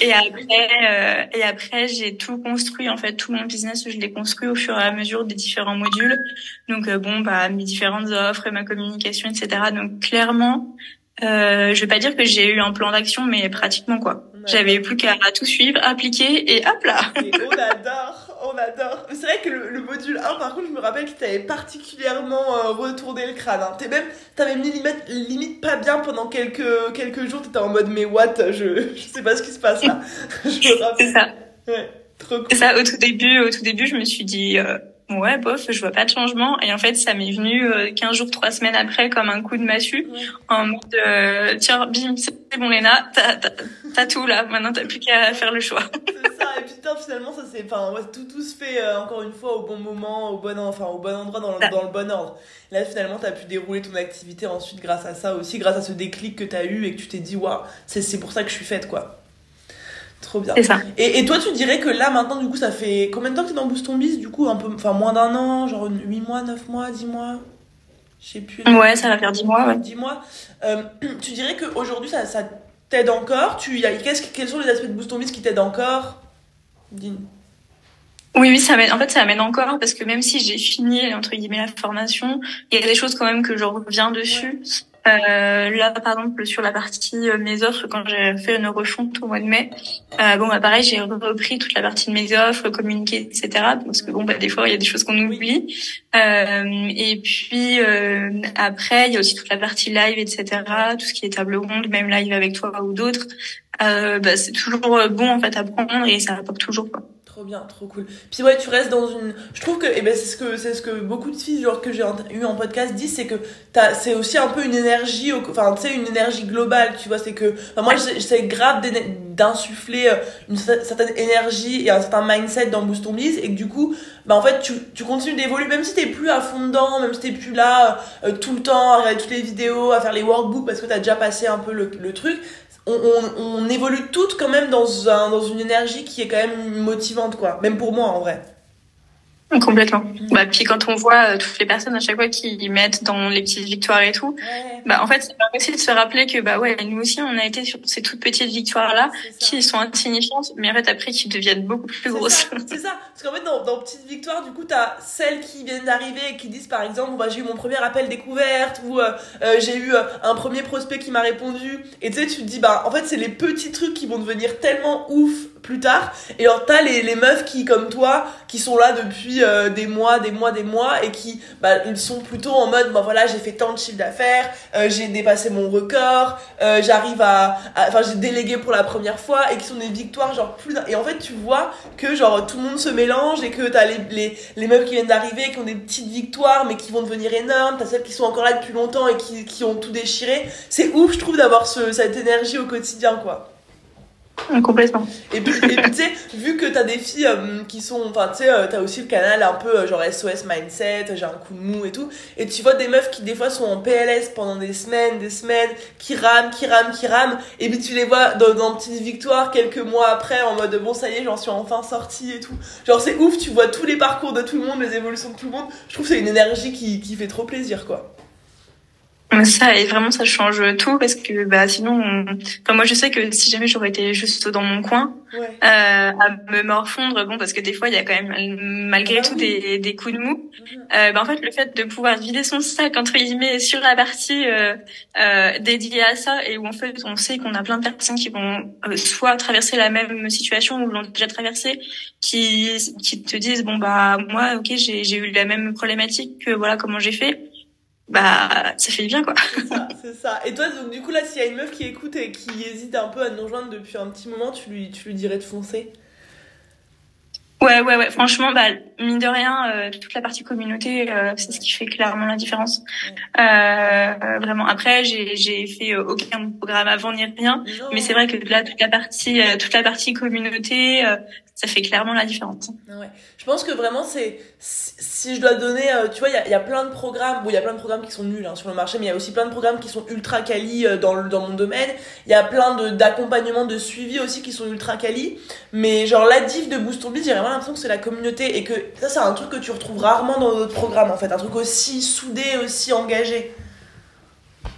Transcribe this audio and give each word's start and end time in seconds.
Et 0.00 0.12
après, 0.12 1.28
et 1.34 1.42
après, 1.42 1.88
j'ai 1.88 2.16
tout 2.16 2.38
construit 2.38 2.88
en 2.88 2.96
fait, 2.96 3.14
tout 3.14 3.32
mon 3.32 3.44
business, 3.44 3.88
je 3.88 3.98
l'ai 3.98 4.12
construit 4.12 4.48
au 4.48 4.54
fur 4.54 4.78
et 4.78 4.82
à 4.82 4.92
mesure 4.92 5.24
des 5.24 5.34
différents 5.34 5.76
modules. 5.76 6.16
Donc 6.68 6.88
bon, 6.90 7.20
bah 7.20 7.48
mes 7.48 7.64
différentes 7.64 8.08
offres, 8.08 8.50
ma 8.50 8.64
communication, 8.64 9.28
etc. 9.30 9.70
Donc 9.74 10.00
clairement, 10.00 10.76
euh, 11.22 11.74
je 11.74 11.80
vais 11.80 11.86
pas 11.86 11.98
dire 11.98 12.16
que 12.16 12.24
j'ai 12.24 12.52
eu 12.52 12.60
un 12.60 12.72
plan 12.72 12.90
d'action, 12.90 13.24
mais 13.24 13.48
pratiquement 13.48 13.98
quoi. 13.98 14.24
J'avais 14.46 14.80
plus 14.80 14.96
qu'à 14.96 15.16
tout 15.34 15.44
suivre, 15.44 15.78
appliquer 15.82 16.56
et 16.56 16.66
hop 16.66 16.84
là. 16.84 17.00
Et 17.22 17.30
on 17.44 17.50
adore, 17.50 18.38
on 18.42 18.56
adore. 18.56 19.06
C'est 19.10 19.26
vrai 19.26 19.40
que 19.42 19.48
le, 19.48 19.80
module 19.80 20.18
1, 20.18 20.20
par 20.38 20.54
contre, 20.54 20.66
je 20.68 20.72
me 20.72 20.80
rappelle 20.80 21.06
qu'il 21.06 21.14
t'avait 21.14 21.40
particulièrement 21.40 22.56
euh, 22.56 22.70
retourné 22.72 23.26
le 23.26 23.32
crâne. 23.32 23.60
Hein. 23.62 23.76
T'es 23.78 23.88
même, 23.88 24.04
t'avais 24.36 24.56
mis 24.56 24.70
limite, 24.70 25.04
limite 25.08 25.60
pas 25.60 25.76
bien 25.76 25.98
pendant 25.98 26.28
quelques 26.28 26.92
quelques 26.94 27.28
jours. 27.28 27.42
T'étais 27.42 27.58
en 27.58 27.68
mode 27.68 27.88
mais 27.88 28.04
what, 28.04 28.34
je 28.50 28.94
je 28.94 29.02
sais 29.02 29.22
pas 29.22 29.36
ce 29.36 29.42
qui 29.42 29.50
se 29.50 29.58
passe 29.58 29.84
là. 29.84 30.00
je 30.44 30.50
me 30.50 30.82
rappelle. 30.82 31.06
C'est 31.06 31.12
ça. 31.12 31.28
Ouais, 31.66 31.90
trop 32.18 32.36
cool. 32.38 32.46
C'est 32.50 32.56
ça. 32.56 32.78
Au 32.78 32.82
tout 32.82 32.96
début, 32.96 33.40
au 33.40 33.50
tout 33.50 33.62
début, 33.62 33.86
je 33.86 33.96
me 33.96 34.04
suis 34.04 34.24
dit. 34.24 34.58
Euh 34.58 34.78
ouais, 35.10 35.38
bof, 35.38 35.66
je 35.70 35.80
vois 35.80 35.90
pas 35.90 36.04
de 36.04 36.10
changement. 36.10 36.58
Et 36.60 36.72
en 36.72 36.78
fait, 36.78 36.94
ça 36.94 37.14
m'est 37.14 37.32
venu 37.32 37.64
euh, 37.64 37.92
15 37.92 38.16
jours, 38.16 38.30
3 38.30 38.50
semaines 38.50 38.74
après 38.74 39.10
comme 39.10 39.28
un 39.28 39.42
coup 39.42 39.56
de 39.56 39.62
massue, 39.62 40.06
en 40.48 40.66
mode, 40.66 40.94
euh, 41.06 41.54
tiens, 41.58 41.86
bim, 41.86 42.16
c'est 42.16 42.34
bon 42.58 42.68
Léna, 42.68 43.10
t'as 43.94 44.06
tout 44.06 44.26
là, 44.26 44.44
maintenant 44.44 44.72
t'as 44.72 44.84
plus 44.84 45.00
qu'à 45.00 45.32
faire 45.34 45.52
le 45.52 45.60
choix. 45.60 45.82
c'est 46.06 46.42
ça, 46.42 46.48
et 46.58 46.62
putain, 46.62 46.96
finalement, 46.96 47.32
ça 47.32 47.42
c'est, 47.50 47.64
enfin, 47.64 47.92
ouais, 47.92 48.02
tout, 48.12 48.24
tout 48.24 48.42
se 48.42 48.56
fait 48.56 48.80
euh, 48.80 49.00
encore 49.00 49.22
une 49.22 49.32
fois 49.32 49.56
au 49.56 49.66
bon 49.66 49.76
moment, 49.76 50.30
au 50.30 50.38
bon, 50.38 50.58
enfin, 50.58 50.86
au 50.86 50.98
bon 50.98 51.14
endroit, 51.14 51.40
dans 51.40 51.58
le, 51.58 51.70
dans 51.70 51.82
le 51.82 51.88
bon 51.88 52.10
ordre. 52.10 52.38
Là, 52.70 52.84
finalement, 52.84 53.18
t'as 53.20 53.32
pu 53.32 53.46
dérouler 53.46 53.82
ton 53.82 53.94
activité 53.94 54.46
ensuite 54.46 54.80
grâce 54.80 55.06
à 55.06 55.14
ça 55.14 55.34
aussi, 55.34 55.58
grâce 55.58 55.76
à 55.76 55.82
ce 55.82 55.92
déclic 55.92 56.36
que 56.36 56.44
t'as 56.44 56.64
eu 56.64 56.86
et 56.86 56.94
que 56.94 57.00
tu 57.00 57.08
t'es 57.08 57.18
dit, 57.18 57.36
waouh, 57.36 57.60
c'est 57.86 58.20
pour 58.20 58.32
ça 58.32 58.42
que 58.42 58.50
je 58.50 58.54
suis 58.54 58.64
faite, 58.64 58.88
quoi. 58.88 59.23
Trop 60.24 60.40
bien. 60.40 60.54
ça. 60.62 60.80
Et, 60.96 61.18
et, 61.18 61.24
toi, 61.24 61.38
tu 61.38 61.52
dirais 61.52 61.78
que 61.80 61.88
là, 61.88 62.10
maintenant, 62.10 62.36
du 62.36 62.48
coup, 62.48 62.56
ça 62.56 62.72
fait 62.72 63.10
combien 63.12 63.30
de 63.30 63.36
temps 63.36 63.44
que 63.44 63.48
t'es 63.48 63.54
dans 63.54 63.66
Boost 63.66 63.88
on 63.88 63.98
Biz 63.98 64.18
Du 64.18 64.30
coup, 64.30 64.48
un 64.48 64.56
peu, 64.56 64.68
enfin, 64.74 64.92
moins 64.92 65.12
d'un 65.12 65.34
an, 65.34 65.68
genre 65.68 65.88
8 65.88 66.20
mois, 66.20 66.42
9 66.42 66.68
mois, 66.68 66.90
10 66.90 67.06
mois 67.06 67.34
Je 68.20 68.32
sais 68.32 68.40
plus. 68.40 68.64
Ouais, 68.64 68.96
ça 68.96 69.08
va 69.08 69.18
faire 69.18 69.32
10 69.32 69.44
mois, 69.44 69.66
ouais. 69.66 69.76
10 69.76 69.94
mois. 69.96 70.22
Euh, 70.64 70.82
tu 71.20 71.32
dirais 71.32 71.56
qu'aujourd'hui, 71.56 72.08
ça, 72.08 72.24
ça 72.24 72.48
t'aide 72.88 73.10
encore? 73.10 73.58
Tu, 73.58 73.78
y 73.78 73.86
a, 73.86 73.92
Quels 73.92 74.48
sont 74.48 74.60
les 74.60 74.68
aspects 74.68 74.86
de 74.86 74.92
Boost 74.92 75.12
on 75.12 75.18
Biz 75.18 75.30
qui 75.30 75.42
t'aident 75.42 75.58
encore? 75.58 76.22
Oui, 78.36 78.48
oui, 78.48 78.58
ça 78.58 78.76
m'aide. 78.76 78.92
En 78.92 78.98
fait, 78.98 79.10
ça 79.10 79.24
m'aide 79.26 79.40
encore 79.40 79.78
parce 79.78 79.94
que 79.94 80.04
même 80.04 80.22
si 80.22 80.40
j'ai 80.40 80.58
fini 80.58 81.14
entre 81.14 81.30
guillemets 81.30 81.58
la 81.58 81.68
formation, 81.68 82.40
il 82.72 82.80
y 82.80 82.82
a 82.82 82.86
des 82.86 82.94
choses 82.94 83.14
quand 83.14 83.26
même 83.26 83.42
que 83.42 83.56
je 83.56 83.64
reviens 83.64 84.10
dessus. 84.10 84.62
Euh, 85.06 85.70
là, 85.70 85.90
par 85.90 86.18
exemple, 86.18 86.46
sur 86.46 86.62
la 86.62 86.72
partie 86.72 87.28
euh, 87.28 87.36
mes 87.36 87.62
offres, 87.62 87.86
quand 87.88 88.04
j'ai 88.06 88.36
fait 88.38 88.56
une 88.56 88.66
refonte 88.68 89.20
au 89.20 89.26
mois 89.26 89.38
de 89.38 89.44
mai, 89.44 89.70
euh, 90.18 90.36
bon, 90.36 90.48
bah, 90.48 90.60
pareil, 90.60 90.82
j'ai 90.82 91.00
repris 91.00 91.58
toute 91.58 91.74
la 91.74 91.82
partie 91.82 92.08
de 92.08 92.14
mes 92.14 92.34
offres, 92.36 92.70
communiquer, 92.70 93.18
etc. 93.18 93.48
Parce 93.84 94.00
que 94.00 94.10
bon, 94.10 94.24
bah, 94.24 94.34
des 94.34 94.48
fois, 94.48 94.66
il 94.66 94.72
y 94.72 94.74
a 94.74 94.78
des 94.78 94.86
choses 94.86 95.04
qu'on 95.04 95.18
oublie. 95.18 95.74
Euh, 96.16 96.88
et 96.96 97.20
puis 97.22 97.80
euh, 97.80 98.30
après, 98.56 99.08
il 99.08 99.14
y 99.14 99.16
a 99.18 99.20
aussi 99.20 99.34
toute 99.34 99.50
la 99.50 99.58
partie 99.58 99.90
live, 99.90 100.18
etc. 100.18 100.62
Tout 100.98 101.04
ce 101.04 101.12
qui 101.12 101.26
est 101.26 101.34
table 101.34 101.56
ronde, 101.56 101.88
même 101.88 102.08
live 102.08 102.32
avec 102.32 102.54
toi 102.54 102.82
ou 102.82 102.94
d'autres. 102.94 103.26
Bah, 103.78 104.36
c'est 104.36 104.52
toujours 104.52 105.08
bon 105.10 105.28
en 105.28 105.40
fait 105.40 105.56
à 105.56 105.64
prendre 105.64 106.06
et 106.06 106.18
ça 106.20 106.34
apporte 106.34 106.60
toujours 106.60 106.90
quoi. 106.90 107.02
Trop 107.34 107.42
bien, 107.42 107.66
trop 107.68 107.88
cool. 107.88 108.06
Puis 108.30 108.44
ouais, 108.44 108.56
tu 108.58 108.68
restes 108.68 108.90
dans 108.90 109.08
une. 109.08 109.34
Je 109.54 109.60
trouve 109.60 109.78
que, 109.78 109.86
et 109.86 109.94
eh 109.96 110.02
ben 110.02 110.14
c'est 110.14 110.26
ce 110.26 110.36
que 110.36 110.56
c'est 110.56 110.72
ce 110.72 110.80
que 110.80 111.00
beaucoup 111.00 111.32
de 111.32 111.36
filles 111.36 111.62
genre 111.62 111.80
que 111.80 111.90
j'ai 111.92 112.04
eu 112.30 112.44
en 112.44 112.54
podcast 112.54 112.94
disent, 112.94 113.16
c'est 113.16 113.26
que 113.26 113.34
t'as, 113.72 113.92
c'est 113.92 114.14
aussi 114.14 114.38
un 114.38 114.46
peu 114.46 114.64
une 114.64 114.72
énergie, 114.72 115.32
enfin 115.32 115.74
tu 115.74 115.82
sais 115.82 115.94
une 115.94 116.06
énergie 116.06 116.44
globale, 116.44 116.92
tu 116.96 117.08
vois, 117.08 117.18
c'est 117.18 117.32
que, 117.32 117.54
enfin, 117.72 117.82
moi 117.82 117.96
j'essaie 117.96 118.44
grave 118.44 118.82
d'insuffler 119.30 120.06
euh, 120.06 120.14
une 120.48 120.56
certaine 120.56 121.10
énergie 121.16 121.84
et 121.84 121.90
un 121.90 122.00
certain 122.00 122.24
mindset 122.24 122.66
dans 122.66 122.82
Boost 122.82 123.04
on 123.08 123.12
Biz 123.12 123.38
et 123.38 123.48
que 123.48 123.56
du 123.56 123.66
coup, 123.66 123.96
bah 124.26 124.36
en 124.36 124.42
fait 124.42 124.60
tu, 124.60 124.74
tu 124.94 125.02
continues 125.02 125.34
d'évoluer 125.34 125.66
même 125.66 125.82
si 125.82 125.92
t'es 125.96 126.06
plus 126.06 126.30
à 126.30 126.40
fond 126.40 126.68
dedans, 126.68 127.00
même 127.00 127.14
si 127.14 127.18
t'es 127.20 127.32
plus 127.32 127.52
là 127.52 127.98
euh, 128.22 128.30
tout 128.30 128.54
le 128.54 128.62
temps 128.62 128.92
à 128.92 128.96
regarder 128.98 129.20
toutes 129.20 129.32
les 129.32 129.42
vidéos, 129.42 129.90
à 129.90 130.00
faire 130.00 130.12
les 130.12 130.22
workbooks 130.22 130.66
parce 130.66 130.80
que 130.80 130.86
t'as 130.86 130.98
déjà 130.98 131.16
passé 131.16 131.48
un 131.48 131.58
peu 131.58 131.72
le, 131.72 131.90
le 131.98 132.12
truc 132.12 132.38
on, 132.86 132.98
on, 133.38 133.68
évolue 133.68 134.10
toutes 134.10 134.36
quand 134.36 134.48
même 134.48 134.70
dans, 134.70 135.08
un, 135.08 135.30
dans 135.30 135.42
une 135.42 135.60
énergie 135.60 136.04
qui 136.04 136.22
est 136.22 136.28
quand 136.28 136.36
même 136.36 136.82
motivante, 136.82 137.36
quoi. 137.36 137.58
Même 137.62 137.78
pour 137.78 137.92
moi, 137.92 138.08
en 138.08 138.20
vrai. 138.20 138.42
Complètement. 139.50 140.02
Bah, 140.30 140.46
puis 140.46 140.64
quand 140.64 140.88
on 140.88 140.96
voit 140.96 141.30
euh, 141.30 141.38
toutes 141.38 141.58
les 141.60 141.66
personnes 141.66 141.94
à 141.94 142.00
chaque 142.00 142.16
fois 142.16 142.28
qui 142.28 142.68
mettent 142.68 143.04
dans 143.04 143.28
les 143.28 143.42
petites 143.42 143.64
victoires 143.64 144.02
et 144.02 144.12
tout, 144.12 144.34
bah 144.84 145.00
en 145.02 145.06
fait 145.06 145.22
c'est 145.22 145.56
aussi 145.56 145.72
de 145.72 145.76
se 145.76 145.90
rappeler 145.90 146.26
que 146.26 146.40
bah 146.40 146.58
ouais 146.58 146.76
nous 146.84 147.00
aussi 147.00 147.20
on 147.20 147.38
a 147.38 147.44
été 147.44 147.64
sur 147.64 147.78
ces 147.84 148.02
toutes 148.02 148.20
petites 148.20 148.50
victoires 148.50 148.94
là 148.94 149.10
qui 149.38 149.62
sont 149.62 149.78
insignifiantes, 149.78 150.52
mais 150.56 150.70
en 150.70 150.74
fait 150.74 150.88
après 150.88 151.12
qui 151.12 151.28
deviennent 151.28 151.66
beaucoup 151.66 151.86
plus 151.86 152.12
grosses. 152.12 152.48
C'est 152.66 152.78
ça. 152.78 152.96
Parce 153.12 153.22
qu'en 153.22 153.32
fait 153.32 153.44
dans, 153.44 153.64
dans 153.64 153.78
petites 153.78 154.06
victoires 154.08 154.42
du 154.44 154.50
coup 154.50 154.64
t'as 154.64 154.96
celles 155.00 155.40
qui 155.40 155.64
viennent 155.64 155.84
d'arriver 155.84 156.20
et 156.32 156.36
qui 156.36 156.48
disent 156.48 156.66
par 156.66 156.82
exemple 156.82 157.12
bah 157.16 157.28
j'ai 157.28 157.40
eu 157.40 157.44
mon 157.44 157.54
premier 157.54 157.76
appel 157.76 158.08
découverte 158.08 158.80
ou 158.86 158.98
euh, 158.98 159.12
euh, 159.42 159.56
j'ai 159.60 159.76
eu 159.76 159.92
un 160.22 160.34
premier 160.34 160.62
prospect 160.62 160.98
qui 160.98 161.10
m'a 161.10 161.20
répondu 161.20 161.84
et 162.02 162.10
tu 162.10 162.18
sais 162.18 162.26
tu 162.26 162.42
te 162.42 162.48
dis 162.48 162.58
bah 162.58 162.82
en 162.86 162.90
fait 162.90 163.06
c'est 163.06 163.16
les 163.16 163.28
petits 163.28 163.70
trucs 163.70 163.94
qui 163.94 164.06
vont 164.06 164.18
devenir 164.18 164.58
tellement 164.58 165.06
ouf 165.10 165.32
plus 165.62 165.80
tard 165.80 166.12
et 166.38 166.46
alors 166.46 166.66
t'as 166.66 166.82
les, 166.82 167.02
les 167.02 167.14
meufs 167.14 167.44
qui 167.44 167.64
comme 167.64 167.88
toi 167.88 168.26
qui 168.48 168.58
sont 168.58 168.76
là 168.76 168.92
depuis 168.92 169.43
euh, 169.44 169.68
des 169.68 169.86
mois, 169.86 170.18
des 170.18 170.30
mois, 170.30 170.52
des 170.52 170.62
mois 170.62 171.04
et 171.04 171.10
qui 171.10 171.40
bah, 171.60 171.84
ils 171.86 171.96
sont 171.98 172.20
plutôt 172.20 172.52
en 172.52 172.66
mode 172.66 172.92
bah 172.92 173.02
voilà 173.02 173.26
j'ai 173.26 173.38
fait 173.38 173.52
tant 173.52 173.72
de 173.72 173.78
chiffre 173.78 173.98
d'affaires, 173.98 174.50
euh, 174.74 174.88
j'ai 174.88 175.08
dépassé 175.08 175.50
mon 175.50 175.70
record, 175.70 176.38
euh, 176.62 176.82
j'arrive 176.82 177.20
à, 177.20 177.58
enfin 177.76 178.00
j'ai 178.02 178.16
délégué 178.16 178.56
pour 178.56 178.72
la 178.72 178.84
première 178.84 179.18
fois 179.18 179.52
et 179.52 179.56
qui 179.56 179.64
sont 179.64 179.76
des 179.76 179.88
victoires 179.88 180.34
genre 180.34 180.56
plus 180.56 180.74
et 180.88 180.96
en 180.96 181.04
fait 181.04 181.18
tu 181.18 181.32
vois 181.32 181.72
que 181.96 182.14
genre 182.14 182.46
tout 182.46 182.56
le 182.56 182.64
monde 182.64 182.78
se 182.78 182.88
mélange 182.88 183.42
et 183.42 183.50
que 183.50 183.68
t'as 183.68 183.84
les, 183.84 183.98
les 184.10 184.38
les 184.56 184.66
meufs 184.66 184.84
qui 184.84 184.94
viennent 184.94 185.06
d'arriver 185.06 185.50
qui 185.52 185.58
ont 185.58 185.64
des 185.64 185.74
petites 185.74 186.08
victoires 186.08 186.64
mais 186.66 186.76
qui 186.76 186.92
vont 186.92 187.02
devenir 187.02 187.32
énormes, 187.32 187.76
t'as 187.78 187.86
celles 187.86 188.02
qui 188.02 188.12
sont 188.12 188.24
encore 188.24 188.44
là 188.44 188.54
depuis 188.54 188.72
longtemps 188.72 189.08
et 189.08 189.16
qui 189.16 189.44
qui 189.44 189.64
ont 189.64 189.74
tout 189.74 189.90
déchiré. 189.90 190.48
C'est 190.70 190.92
ouf 190.92 191.12
je 191.12 191.18
trouve 191.18 191.36
d'avoir 191.36 191.66
ce, 191.66 191.92
cette 191.92 192.16
énergie 192.16 192.58
au 192.58 192.66
quotidien 192.66 193.16
quoi. 193.22 193.53
Complètement. 194.62 195.06
Et 195.32 195.40
puis, 195.40 195.58
tu 195.60 195.94
sais, 195.94 196.12
vu 196.34 196.56
que 196.56 196.66
t'as 196.66 196.82
des 196.82 196.98
filles 196.98 197.26
euh, 197.26 197.62
qui 197.66 197.80
sont. 197.80 198.02
Enfin, 198.04 198.28
tu 198.28 198.44
sais, 198.44 198.50
euh, 198.50 198.66
t'as 198.68 198.80
aussi 198.80 199.00
le 199.00 199.06
canal 199.06 199.42
un 199.42 199.54
peu 199.54 199.78
euh, 199.78 199.86
genre 199.86 200.02
SOS 200.04 200.44
Mindset, 200.44 201.06
j'ai 201.14 201.24
un 201.24 201.28
coup 201.28 201.54
de 201.54 201.60
mou 201.60 201.84
et 201.84 201.92
tout. 201.92 202.10
Et 202.36 202.46
tu 202.46 202.62
vois 202.62 202.74
des 202.74 202.88
meufs 202.88 203.10
qui, 203.10 203.22
des 203.22 203.34
fois, 203.34 203.48
sont 203.48 203.64
en 203.64 203.80
PLS 203.80 204.30
pendant 204.34 204.56
des 204.56 204.72
semaines, 204.72 205.18
des 205.18 205.30
semaines, 205.30 205.70
qui 205.98 206.14
rament, 206.16 206.50
qui 206.50 206.66
rament, 206.66 206.92
qui 206.92 207.06
rament. 207.06 207.38
Et 207.58 207.70
puis 207.70 207.78
tu 207.78 207.94
les 207.94 208.04
vois 208.04 208.34
dans, 208.34 208.54
dans 208.54 208.74
Petite 208.74 209.00
Victoire 209.00 209.50
quelques 209.50 209.78
mois 209.78 210.08
après 210.08 210.42
en 210.42 210.54
mode 210.56 210.78
bon, 210.82 210.94
ça 210.94 211.08
y 211.08 211.14
est, 211.14 211.24
j'en 211.24 211.36
suis 211.36 211.50
enfin 211.50 211.82
sortie 211.82 212.32
et 212.32 212.40
tout. 212.40 212.54
Genre, 212.86 213.00
c'est 213.00 213.16
ouf, 213.16 213.38
tu 213.38 213.50
vois 213.50 213.68
tous 213.68 213.86
les 213.86 213.96
parcours 213.96 214.32
de 214.32 214.42
tout 214.42 214.60
le 214.60 214.66
monde, 214.66 214.82
les 214.82 214.94
évolutions 214.94 215.30
de 215.30 215.36
tout 215.36 215.46
le 215.46 215.52
monde. 215.52 215.66
Je 215.88 215.94
trouve 215.94 216.06
que 216.06 216.12
c'est 216.12 216.20
une 216.20 216.28
énergie 216.28 216.72
qui, 216.72 217.00
qui 217.00 217.16
fait 217.16 217.28
trop 217.28 217.44
plaisir, 217.44 217.86
quoi. 217.86 218.13
Ça 219.42 219.74
et 219.76 219.86
vraiment 219.86 220.10
ça 220.12 220.24
change 220.24 220.62
tout 220.76 220.98
parce 220.98 221.16
que 221.16 221.44
bah 221.44 221.66
sinon, 221.66 222.24
enfin 222.62 222.74
moi 222.74 222.84
je 222.84 222.94
sais 222.94 223.10
que 223.10 223.30
si 223.32 223.50
jamais 223.50 223.66
j'aurais 223.66 223.88
été 223.88 224.14
juste 224.14 224.48
dans 224.48 224.62
mon 224.62 224.80
coin 224.82 225.14
Ouais. 225.36 225.48
euh, 225.64 226.10
à 226.12 226.30
me 226.52 226.62
morfondre, 226.62 227.26
bon 227.26 227.38
parce 227.38 227.52
que 227.52 227.60
des 227.60 227.72
fois 227.72 227.88
il 227.88 227.94
y 227.94 227.96
a 227.96 228.04
quand 228.04 228.14
même 228.14 228.86
malgré 228.88 229.18
Ah 229.18 229.22
tout 229.22 229.34
oui. 229.34 229.60
des, 229.60 229.78
des 229.78 229.96
coups 229.96 230.14
de 230.14 230.20
mou. 230.20 230.48
Mhm. 230.60 230.82
Euh, 230.96 231.10
bah 231.10 231.22
en 231.22 231.24
fait 231.24 231.40
le 231.42 231.50
fait 231.50 231.76
de 231.76 231.82
pouvoir 231.82 232.16
vider 232.18 232.44
son 232.44 232.60
sac 232.60 232.96
entre 232.96 233.14
guillemets 233.14 233.58
sur 233.58 233.80
la 233.80 233.96
partie 233.96 234.44
euh, 234.46 234.76
euh, 235.20 235.58
dédiée 235.58 236.04
à 236.04 236.14
ça 236.14 236.44
et 236.46 236.56
où 236.56 236.64
en 236.68 236.72
fait 236.72 236.98
on 237.04 237.16
sait 237.16 237.38
qu'on 237.38 237.52
a 237.54 237.64
plein 237.64 237.78
de 237.78 237.82
personnes 237.88 238.14
qui 238.14 238.28
vont 238.28 238.72
euh, 238.86 238.96
soit 238.96 239.34
traverser 239.36 239.76
la 239.76 239.90
même 239.90 240.30
situation 240.30 240.76
ou 240.84 240.86
l'ont 240.86 241.02
déjà 241.02 241.26
traversé, 241.26 241.80
qui 242.20 242.70
qui 243.02 243.24
te 243.24 243.36
disent 243.36 243.64
bon 243.64 243.76
bah 243.78 244.18
moi 244.30 244.54
ok 244.56 244.66
j'ai 244.76 245.02
j'ai 245.02 245.16
eu 245.16 245.32
la 245.32 245.46
même 245.46 245.74
problématique 245.74 246.44
que 246.46 246.52
voilà 246.52 246.76
comment 246.76 247.00
j'ai 247.00 247.10
fait. 247.12 247.50
Bah 248.08 248.74
ça 248.76 248.92
fait 248.92 249.02
du 249.02 249.08
bien 249.08 249.24
quoi. 249.24 249.34
C'est 249.54 249.66
ça, 249.66 249.88
ça. 250.14 250.40
Et 250.46 250.54
toi, 250.54 250.68
donc, 250.68 250.90
du 250.90 251.00
coup, 251.02 251.10
là, 251.10 251.24
s'il 251.24 251.40
y 251.40 251.44
a 251.44 251.46
une 251.46 251.56
meuf 251.56 251.70
qui 251.70 251.84
écoute 251.84 252.16
et 252.16 252.32
qui 252.32 252.62
hésite 252.62 252.94
un 252.94 253.08
peu 253.08 253.22
à 253.22 253.30
nous 253.30 253.42
rejoindre 253.44 253.70
depuis 253.70 253.96
un 253.96 254.08
petit 254.10 254.28
moment, 254.28 254.52
tu 254.52 254.68
lui, 254.70 254.90
tu 254.90 255.08
lui 255.08 255.14
dirais 255.14 255.38
de 255.38 255.42
foncer? 255.42 255.92
Ouais, 257.64 257.80
ouais, 257.80 257.96
ouais. 257.96 258.10
Franchement, 258.10 258.52
bah, 258.52 258.66
mine 259.00 259.18
de 259.18 259.26
rien, 259.26 259.70
euh, 259.74 259.90
toute 259.90 260.14
la 260.14 260.20
partie 260.20 260.44
communauté, 260.44 261.10
euh, 261.10 261.32
c'est 261.36 261.52
ce 261.52 261.60
qui 261.60 261.70
fait 261.70 261.86
clairement 261.86 262.26
la 262.26 262.36
différence. 262.36 262.82
Euh, 263.38 264.38
vraiment. 264.40 264.66
Après, 264.66 265.04
j'ai, 265.04 265.36
j'ai 265.36 265.66
fait 265.66 265.92
euh, 265.94 266.04
aucun 266.04 266.50
programme 266.50 266.88
avant 266.88 267.12
ni 267.12 267.24
rien, 267.24 267.64
mais 267.92 268.00
c'est 268.00 268.12
vrai 268.12 268.26
que 268.26 268.36
là, 268.48 268.62
toute 268.62 268.80
la 268.80 268.88
partie, 268.88 269.40
euh, 269.40 269.56
toute 269.58 269.72
la 269.72 269.82
partie 269.82 270.12
communauté, 270.12 271.04
euh, 271.04 271.16
ça 271.54 271.68
fait 271.68 271.82
clairement 271.82 272.14
la 272.14 272.24
différence. 272.24 272.70
Ouais. 272.88 273.08
Je 273.38 273.44
pense 273.44 273.62
que 273.64 273.72
vraiment, 273.72 274.02
c'est. 274.04 274.38
Si 274.58 275.36
je 275.36 275.40
dois 275.40 275.54
donner. 275.54 275.92
euh, 275.92 276.08
tu 276.08 276.20
vois, 276.20 276.28
il 276.28 276.34
y 276.34 276.36
a, 276.36 276.48
y 276.48 276.54
a 276.54 276.60
plein 276.60 276.84
de 276.84 276.90
programmes. 276.90 277.42
Bon, 277.44 277.50
il 277.50 277.54
y 277.54 277.56
a 277.56 277.60
plein 277.62 277.72
de 277.74 277.78
programmes 277.78 278.02
qui 278.04 278.10
sont 278.12 278.24
nuls 278.24 278.46
hein, 278.46 278.54
sur 278.56 278.68
le 278.68 278.74
marché, 278.74 278.98
mais 278.98 279.06
il 279.06 279.08
y 279.08 279.12
a 279.12 279.16
aussi 279.16 279.32
plein 279.32 279.44
de 279.46 279.50
programmes 279.50 279.78
qui 279.80 279.88
sont 279.88 280.04
ultra 280.08 280.42
quali 280.42 280.86
euh, 280.86 280.96
dans, 280.96 281.14
le- 281.14 281.28
dans 281.28 281.40
mon 281.48 281.54
domaine. 281.54 281.90
Il 282.26 282.30
y 282.30 282.34
a 282.34 282.42
plein 282.42 282.74
de- 282.76 282.90
d'accompagnements, 282.90 283.64
de, 283.66 283.78
suivi 283.78 284.20
aussi 284.20 284.42
qui 284.42 284.52
sont 284.52 284.66
ultra 284.66 284.96
quali. 284.96 285.38
Mais 285.72 286.06
genre, 286.06 286.24
la 286.26 286.40
diff 286.40 286.68
de 286.68 286.78
Boost 286.78 287.08
Biz, 287.10 287.24
j'ai 287.24 287.32
vraiment 287.34 287.53
l'impression 287.54 287.74
que 287.74 287.80
c'est 287.80 287.88
la 287.88 287.98
communauté. 287.98 288.56
Et 288.58 288.64
que 288.64 288.74
ça, 289.00 289.08
c'est 289.08 289.18
un 289.18 289.32
truc 289.32 289.50
que 289.50 289.56
tu 289.56 289.70
retrouves 289.70 289.98
rarement 289.98 290.38
dans 290.38 290.54
d'autres 290.54 290.74
programmes 290.74 291.10
en 291.10 291.16
fait. 291.16 291.32
Un 291.32 291.38
truc 291.38 291.54
aussi 291.56 292.02
soudé, 292.02 292.42
aussi 292.62 292.92
engagé. 292.92 293.54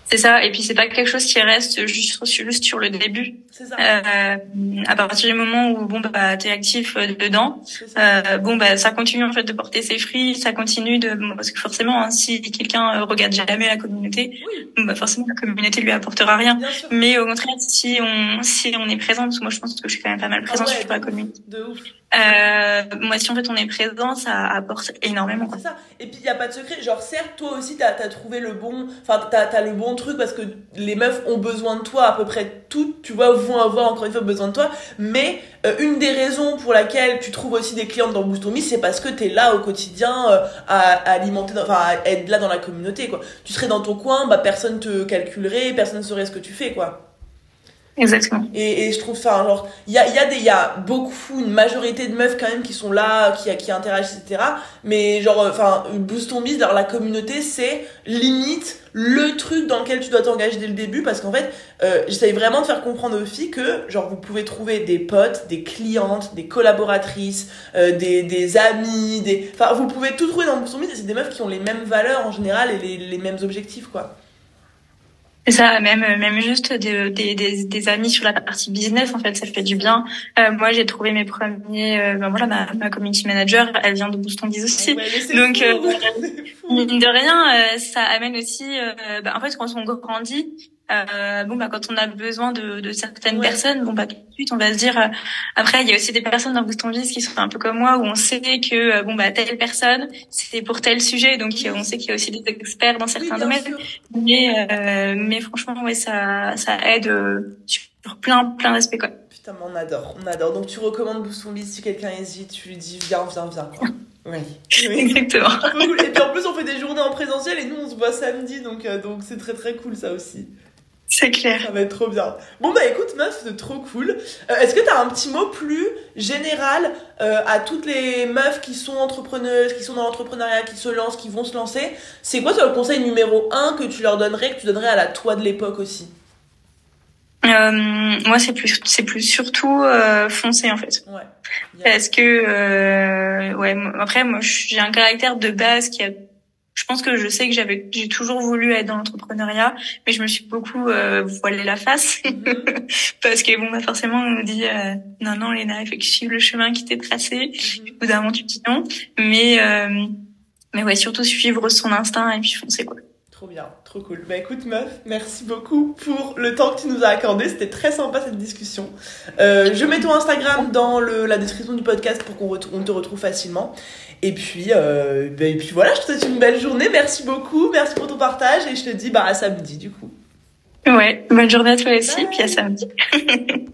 C'est 0.09 0.18
ça. 0.18 0.45
Et 0.45 0.52
puis, 0.52 0.62
c'est 0.62 0.75
pas 0.75 0.87
quelque 0.87 1.09
chose 1.09 1.25
qui 1.25 1.40
reste 1.40 1.85
juste, 1.87 2.25
juste 2.25 2.62
sur 2.62 2.78
le 2.78 2.90
début. 2.90 3.35
Ça. 3.50 3.64
Euh, 3.80 4.37
à 4.87 4.95
partir 4.97 5.30
du 5.30 5.35
moment 5.35 5.71
où, 5.71 5.87
bon, 5.87 6.00
bah, 6.00 6.37
t'es 6.37 6.50
actif 6.50 6.97
euh, 6.97 7.06
dedans. 7.06 7.62
Euh, 7.99 8.37
bon 8.38 8.56
bah 8.59 8.76
ça 8.76 8.90
continue 8.90 9.25
en 9.25 9.33
fait 9.33 9.45
de 9.45 9.52
porter 9.54 9.80
ses 9.80 9.99
fruits, 9.99 10.35
ça 10.35 10.52
continue 10.52 10.99
de 10.99 11.14
bon, 11.14 11.35
parce 11.35 11.50
que 11.50 11.59
forcément 11.59 12.02
hein, 12.02 12.11
si 12.11 12.42
quelqu'un 12.42 13.00
regarde 13.04 13.33
jamais 13.33 13.66
la 13.66 13.78
communauté, 13.78 14.30
Oui. 14.47 14.68
bon, 14.76 14.85
bah 14.85 14.95
forcément 14.95 15.25
la 15.26 15.35
communauté 15.35 15.80
lui 15.80 15.91
apportera 15.91 16.36
rien. 16.36 16.58
Mais 16.91 17.19
au 17.19 17.25
contraire 17.25 17.54
si 17.58 17.99
on 18.02 18.43
si 18.43 18.75
on 18.78 18.86
est 18.89 18.99
présent, 18.99 19.23
parce 19.23 19.39
que 19.39 19.45
moi 19.45 19.50
je 19.50 19.58
pense 19.58 19.80
que 19.80 19.89
je 19.89 19.95
suis 19.95 20.02
quand 20.02 20.10
même 20.10 20.21
pas 20.21 20.28
mal 20.28 20.45
présente 20.45 20.69
Ah 20.71 20.75
ouais, 20.75 20.80
sur 20.82 20.91
la 20.91 21.00
communauté. 21.00 21.41
De 21.49 21.62
ouf. 21.62 21.80
Euh, 22.17 22.83
moi 23.00 23.19
si 23.19 23.31
en 23.31 23.35
fait 23.35 23.49
on 23.50 23.57
est 23.57 23.67
présent, 23.67 24.15
ça 24.15 24.47
apporte 24.47 24.93
énormément. 25.02 25.49
C'est. 25.52 25.69
Et 25.99 26.09
puis, 26.09 26.19
il 26.21 26.23
n'y 26.23 26.29
a 26.29 26.35
pas 26.35 26.49
de 26.49 26.52
secret. 26.52 26.83
Genre, 26.83 27.00
certes, 27.00 27.33
toi 27.37 27.52
aussi, 27.59 27.76
t'as 27.76 27.89
as 27.89 28.09
trouvé 28.09 28.41
le 28.41 28.52
bon. 28.52 28.87
Enfin, 29.02 29.21
t'as 29.31 29.45
as 29.45 29.61
le 29.63 29.73
bon 29.73 29.95
truc 29.95 30.19
parce 30.19 30.33
que 30.33 30.43
les 30.75 30.95
meufs 30.95 31.23
ont 31.26 31.39
besoin 31.39 31.76
de 31.76 31.83
toi. 31.83 32.05
À 32.05 32.13
peu 32.13 32.25
près 32.25 32.65
toutes, 32.69 33.02
tu 33.02 33.13
vois, 33.13 33.33
vont 33.33 33.59
avoir 33.59 33.93
encore 33.93 34.05
une 34.05 34.13
fois 34.13 34.21
besoin 34.21 34.49
de 34.49 34.52
toi. 34.52 34.71
Mais 34.99 35.41
euh, 35.65 35.75
une 35.79 35.99
des 35.99 36.11
raisons 36.11 36.57
pour 36.59 36.73
laquelle 36.73 37.19
tu 37.21 37.31
trouves 37.31 37.55
aussi 37.55 37.75
des 37.75 37.87
clientes 37.87 38.13
dans 38.13 38.23
Boost 38.23 38.45
On 38.45 38.50
Me, 38.50 38.61
c'est 38.61 38.81
parce 38.81 39.00
que 39.00 39.09
t'es 39.09 39.29
là 39.29 39.55
au 39.55 39.61
quotidien 39.61 40.31
euh, 40.31 40.47
à, 40.69 40.81
à 40.93 41.11
alimenter, 41.13 41.55
enfin, 41.59 41.79
à 42.05 42.09
être 42.11 42.29
là 42.29 42.39
dans 42.39 42.49
la 42.49 42.59
communauté, 42.59 43.09
quoi. 43.09 43.21
Tu 43.45 43.52
serais 43.52 43.69
dans 43.69 43.81
ton 43.81 43.95
coin, 43.95 44.26
bah, 44.26 44.39
personne 44.39 44.81
te 44.81 45.05
calculerait, 45.05 45.73
personne 45.75 45.99
ne 45.99 46.05
saurait 46.05 46.26
ce 46.26 46.31
que 46.31 46.39
tu 46.39 46.52
fais, 46.52 46.73
quoi. 46.73 47.05
Exactement. 47.99 48.45
Et, 48.54 48.93
je 48.93 48.99
trouve, 48.99 49.17
enfin, 49.17 49.45
genre, 49.45 49.69
il 49.87 49.95
y 49.95 49.99
a, 49.99 50.06
y, 50.06 50.49
a 50.50 50.76
beaucoup, 50.87 51.41
une 51.41 51.50
majorité 51.50 52.09
de 52.09 52.15
meufs 52.15 52.37
quand 52.39 52.49
même 52.49 52.63
qui 52.63 52.75
sont 52.75 52.93
là, 52.93 53.32
qui, 53.32 53.54
qui 53.56 53.73
interagissent, 53.73 54.19
etc. 54.19 54.43
Mais 54.85 55.23
genre, 55.23 55.41
euh, 55.41 55.50
enfin, 55.50 55.85
Boost 55.95 56.32
on 56.32 56.45
alors 56.45 56.75
la 56.75 56.85
communauté, 56.85 57.41
c'est 57.41 57.87
limite 58.04 58.80
le 58.93 59.37
truc 59.37 59.67
dans 59.67 59.80
lequel 59.80 60.00
tu 60.00 60.11
dois 60.11 60.23
t'engager 60.23 60.59
dès 60.59 60.67
le 60.67 60.75
début 60.75 61.02
parce 61.02 61.21
qu'en 61.21 61.32
fait, 61.32 61.52
euh, 61.82 62.02
j'essaye 62.06 62.32
vraiment 62.32 62.61
de 62.61 62.67
faire 62.67 62.82
comprendre 62.82 63.21
aux 63.21 63.26
filles 63.26 63.50
que, 63.50 63.89
genre, 63.89 64.09
vous 64.11 64.17
pouvez 64.17 64.45
trouver 64.45 64.80
des 64.80 64.99
potes, 64.99 65.47
des 65.49 65.63
clientes, 65.63 66.35
des 66.35 66.47
collaboratrices, 66.49 67.49
euh, 67.76 67.97
des, 67.97 68.23
des 68.23 68.59
amis, 68.59 69.23
des. 69.23 69.50
Enfin, 69.54 69.73
vous 69.73 69.87
pouvez 69.87 70.15
tout 70.17 70.28
trouver 70.28 70.45
dans 70.45 70.59
Boost 70.59 70.76
on 70.76 70.87
c'est 70.95 71.06
des 71.06 71.15
meufs 71.15 71.30
qui 71.30 71.41
ont 71.41 71.49
les 71.49 71.61
mêmes 71.61 71.85
valeurs 71.85 72.26
en 72.26 72.32
général 72.32 72.71
et 72.71 72.78
les, 72.78 72.99
les 72.99 73.19
mêmes 73.19 73.39
objectifs, 73.43 73.87
quoi. 73.87 74.17
C'est 75.47 75.52
ça, 75.52 75.78
même 75.78 76.00
même 76.00 76.41
juste 76.41 76.73
des, 76.73 77.09
des, 77.11 77.37
des, 77.37 77.65
des 77.65 77.89
amis 77.89 78.11
sur 78.11 78.25
la 78.25 78.32
partie 78.32 78.73
business, 78.73 79.15
en 79.15 79.21
fait, 79.21 79.37
ça 79.37 79.47
fait 79.47 79.63
du 79.63 79.76
bien. 79.76 80.04
Euh, 80.41 80.50
moi, 80.50 80.73
j'ai 80.73 80.85
trouvé 80.87 81.13
mes 81.13 81.25
premiers, 81.25 82.00
euh, 82.00 82.15
ben 82.15 82.30
voilà, 82.30 82.47
ma, 82.47 82.73
ma 82.75 82.91
community 82.91 83.28
manager, 83.28 83.71
elle 83.85 83.95
vient 83.95 84.09
de 84.09 84.17
Boost 84.17 84.41
on 84.43 84.49
Biz 84.49 84.65
aussi. 84.65 84.95
Ouais, 84.95 85.37
Donc, 85.37 85.63
euh. 85.63 85.93
Mine 86.71 86.99
de 86.99 87.06
rien, 87.06 87.54
euh, 87.54 87.78
ça 87.78 88.02
amène 88.02 88.37
aussi, 88.37 88.65
euh, 88.65 89.21
bah, 89.23 89.35
en 89.37 89.41
fait, 89.41 89.56
quand 89.56 89.73
on 89.76 89.85
grandit, 89.85 90.52
euh, 90.91 91.45
bon 91.45 91.57
bah 91.57 91.69
quand 91.71 91.91
on 91.91 91.97
a 91.97 92.07
besoin 92.07 92.53
de, 92.53 92.81
de 92.81 92.93
certaines 92.93 93.39
Ouais. 93.39 93.49
personnes, 93.49 93.85
bon 93.85 93.93
bah 93.93 94.07
tout 94.07 94.15
de 94.15 94.35
suite 94.35 94.53
on 94.53 94.57
va 94.57 94.73
se 94.73 94.79
dire. 94.79 94.97
euh, 94.99 95.09
après, 95.57 95.83
il 95.83 95.89
y 95.89 95.93
a 95.93 95.97
aussi 95.97 96.13
des 96.13 96.21
personnes 96.23 96.55
dans 96.55 96.63
Boost 96.63 96.85
on 96.85 96.91
Biz 96.91 97.11
qui 97.11 97.21
sont 97.21 97.39
un 97.39 97.49
peu 97.49 97.59
comme 97.59 97.79
moi 97.79 97.99
où 97.99 98.05
on 98.05 98.15
sait 98.15 98.41
que 98.61 98.75
euh, 98.99 99.03
bon 99.03 99.15
bah 99.15 99.31
telle 99.33 99.59
personne 99.59 100.09
c'est 100.31 100.63
pour 100.63 100.81
tel 100.81 101.01
sujet, 101.01 101.39
donc 101.39 101.53
on 101.75 101.83
sait 101.83 101.97
qu'il 101.99 102.09
y 102.09 102.13
a 102.13 102.15
aussi 102.15 102.31
des 102.31 102.43
experts 102.47 102.99
dans 102.99 103.07
certains 103.09 103.39
domaines. 103.39 103.65
sûr. 103.65 103.79
Mais 104.15 104.67
euh, 104.71 105.15
mais 105.17 105.41
franchement 105.41 105.83
ouais 105.85 105.95
ça 105.95 106.57
ça 106.57 106.79
aide 106.95 107.09
euh, 107.09 107.57
sur 107.67 108.17
plein 108.21 108.45
plein 108.45 108.73
d'aspects 108.73 108.99
quoi. 108.99 109.09
Putain, 109.29 109.57
on 109.65 109.75
adore, 109.75 110.17
on 110.23 110.27
adore. 110.27 110.53
Donc 110.53 110.67
tu 110.67 110.79
recommandes 110.79 111.23
Boost 111.25 111.45
on 111.49 111.53
Biz 111.53 111.73
si 111.75 111.83
quelqu'un 111.83 112.11
hésite, 112.21 112.51
tu 112.53 112.69
lui 112.69 112.77
dis 112.77 112.99
viens, 113.09 113.25
viens, 113.33 113.47
viens. 113.47 113.71
Quoi. 113.77 113.89
Oui. 114.29 114.39
Exactement. 114.91 115.49
Et 115.95 116.11
puis 116.11 116.21
en 116.21 116.31
plus 116.33 116.45
on 116.47 116.53
fait 116.55 116.65
des 116.65 116.81
journées 116.81 117.01
en 117.01 117.13
présentiel 117.13 117.61
et 117.61 117.65
nous 117.65 117.77
on 117.77 117.89
se 117.89 117.95
voit 117.95 118.11
samedi 118.11 118.61
donc 118.61 118.85
euh, 118.85 119.01
donc 119.01 119.21
c'est 119.23 119.37
très 119.37 119.55
très 119.55 119.75
cool 119.77 119.95
ça 119.95 120.11
aussi. 120.13 120.49
C'est 121.08 121.30
clair. 121.30 121.60
Ça 121.64 121.71
va 121.71 121.80
être 121.82 121.97
trop 121.97 122.08
bien. 122.08 122.34
Bon 122.60 122.73
bah 122.73 122.84
écoute 122.84 123.14
meuf, 123.16 123.40
c'est 123.45 123.56
trop 123.56 123.78
cool. 123.78 124.19
Euh, 124.50 124.56
Est-ce 124.56 124.75
que 124.75 124.80
t'as 124.80 125.00
un 125.00 125.08
petit 125.08 125.28
mot 125.28 125.47
plus 125.47 125.86
général 126.16 126.90
euh, 127.21 127.40
à 127.47 127.60
toutes 127.60 127.86
les 127.86 128.26
meufs 128.26 128.60
qui 128.60 128.75
sont 128.75 128.97
entrepreneuses, 128.97 129.73
qui 129.75 129.84
sont 129.84 129.95
dans 129.95 130.02
l'entrepreneuriat, 130.02 130.62
qui 130.62 130.76
se 130.76 130.88
lancent, 130.88 131.16
qui 131.16 131.28
vont 131.28 131.45
se 131.45 131.54
lancer? 131.54 131.92
C'est 132.23 132.42
quoi 132.42 132.52
le 132.52 132.75
conseil 132.75 133.00
numéro 133.00 133.49
un 133.52 133.76
que 133.78 133.84
tu 133.84 134.02
leur 134.02 134.19
donnerais, 134.19 134.56
que 134.56 134.60
tu 134.60 134.66
donnerais 134.66 134.88
à 134.88 134.97
la 134.97 135.06
toi 135.06 135.36
de 135.36 135.42
l'époque 135.42 135.78
aussi? 135.78 136.08
Euh, 137.45 137.71
moi 138.26 138.40
c'est 138.40 138.52
plus 138.52 138.80
c'est 138.84 139.04
plus 139.04 139.23
surtout 139.23 139.84
euh, 139.84 140.28
foncer 140.28 140.71
en 140.71 140.76
fait. 140.76 141.04
Ouais. 141.06 141.23
Parce 141.84 142.08
que 142.08 142.21
euh, 142.21 143.54
ouais 143.54 143.76
après 144.00 144.25
moi 144.25 144.40
j'ai 144.40 144.80
un 144.80 144.90
caractère 144.90 145.36
de 145.36 145.50
base 145.50 145.90
qui 145.90 146.02
a 146.02 146.08
je 146.76 146.84
pense 146.84 147.00
que 147.02 147.17
je 147.17 147.26
sais 147.28 147.49
que 147.49 147.54
j'avais 147.54 147.89
j'ai 147.93 148.06
toujours 148.08 148.41
voulu 148.41 148.73
être 148.73 148.86
dans 148.86 148.97
l'entrepreneuriat 148.99 149.75
mais 150.06 150.12
je 150.12 150.23
me 150.23 150.26
suis 150.26 150.45
beaucoup 150.45 150.89
euh, 150.89 151.25
voilé 151.43 151.65
la 151.65 151.76
face 151.76 152.21
Mhm. 152.25 152.45
parce 153.23 153.43
que 153.43 153.58
bon 153.58 153.71
bah 153.71 153.80
forcément 153.80 154.19
on 154.21 154.30
nous 154.30 154.43
dit 154.45 154.65
euh, 154.65 154.95
non 155.21 155.36
non 155.36 155.50
Léna 155.52 155.80
il 155.82 155.86
faut 155.89 155.95
que 155.97 156.00
tu 156.00 156.08
suives 156.08 156.30
le 156.30 156.39
chemin 156.39 156.73
qui 156.73 156.84
t'est 156.84 156.99
tracé 156.99 157.36
Mhm. 157.52 157.91
au 157.95 157.99
bout 158.00 158.06
d'un 158.06 158.17
moment 158.19 158.30
tu 158.32 158.43
te 158.43 158.49
dis 158.49 158.62
non 158.69 158.84
mais 159.19 159.58
euh, 159.60 160.06
mais 160.75 160.82
ouais 160.84 160.97
surtout 160.97 161.25
suivre 161.25 161.69
son 161.71 161.91
instinct 161.93 162.30
et 162.32 162.41
puis 162.41 162.52
foncer 162.52 162.84
quoi 162.84 162.97
Trop 163.37 163.49
bien, 163.49 163.67
trop 163.85 164.01
cool. 164.01 164.25
Bah 164.27 164.39
écoute 164.39 164.65
meuf, 164.65 164.89
merci 165.05 165.45
beaucoup 165.45 165.93
pour 165.93 166.33
le 166.39 166.55
temps 166.55 166.75
que 166.75 166.81
tu 166.81 166.89
nous 166.89 167.05
as 167.05 167.09
accordé. 167.09 167.51
C'était 167.51 167.69
très 167.69 167.93
sympa 167.93 168.23
cette 168.23 168.39
discussion. 168.39 168.89
Euh, 169.41 169.75
je 169.75 169.85
mets 169.85 170.01
ton 170.01 170.15
Instagram 170.15 170.71
dans 170.73 171.01
le, 171.01 171.27
la 171.27 171.37
description 171.37 171.75
du 171.75 171.83
podcast 171.83 172.23
pour 172.23 172.39
qu'on 172.39 172.59
on 172.73 172.83
te 172.83 172.93
retrouve 172.93 173.19
facilement. 173.19 173.75
Et 174.23 174.33
puis, 174.33 174.69
euh, 174.75 175.29
bah, 175.39 175.45
et 175.45 175.57
puis 175.59 175.69
voilà, 175.75 175.93
je 175.93 176.01
te 176.01 176.07
souhaite 176.07 176.25
une 176.27 176.39
belle 176.39 176.59
journée. 176.59 176.89
Merci 176.91 177.25
beaucoup, 177.25 177.71
merci 177.71 177.95
pour 177.95 178.07
ton 178.07 178.17
partage 178.17 178.63
et 178.73 178.75
je 178.75 178.87
te 178.87 178.97
dis 178.97 179.11
bah 179.11 179.25
à 179.27 179.35
samedi 179.35 179.77
du 179.77 179.91
coup. 179.91 180.11
Ouais, 180.87 181.27
bonne 181.29 181.51
journée 181.51 181.73
à 181.73 181.77
toi 181.77 181.95
aussi, 181.95 182.25
puis 182.31 182.41
à 182.41 182.49
samedi. 182.49 182.89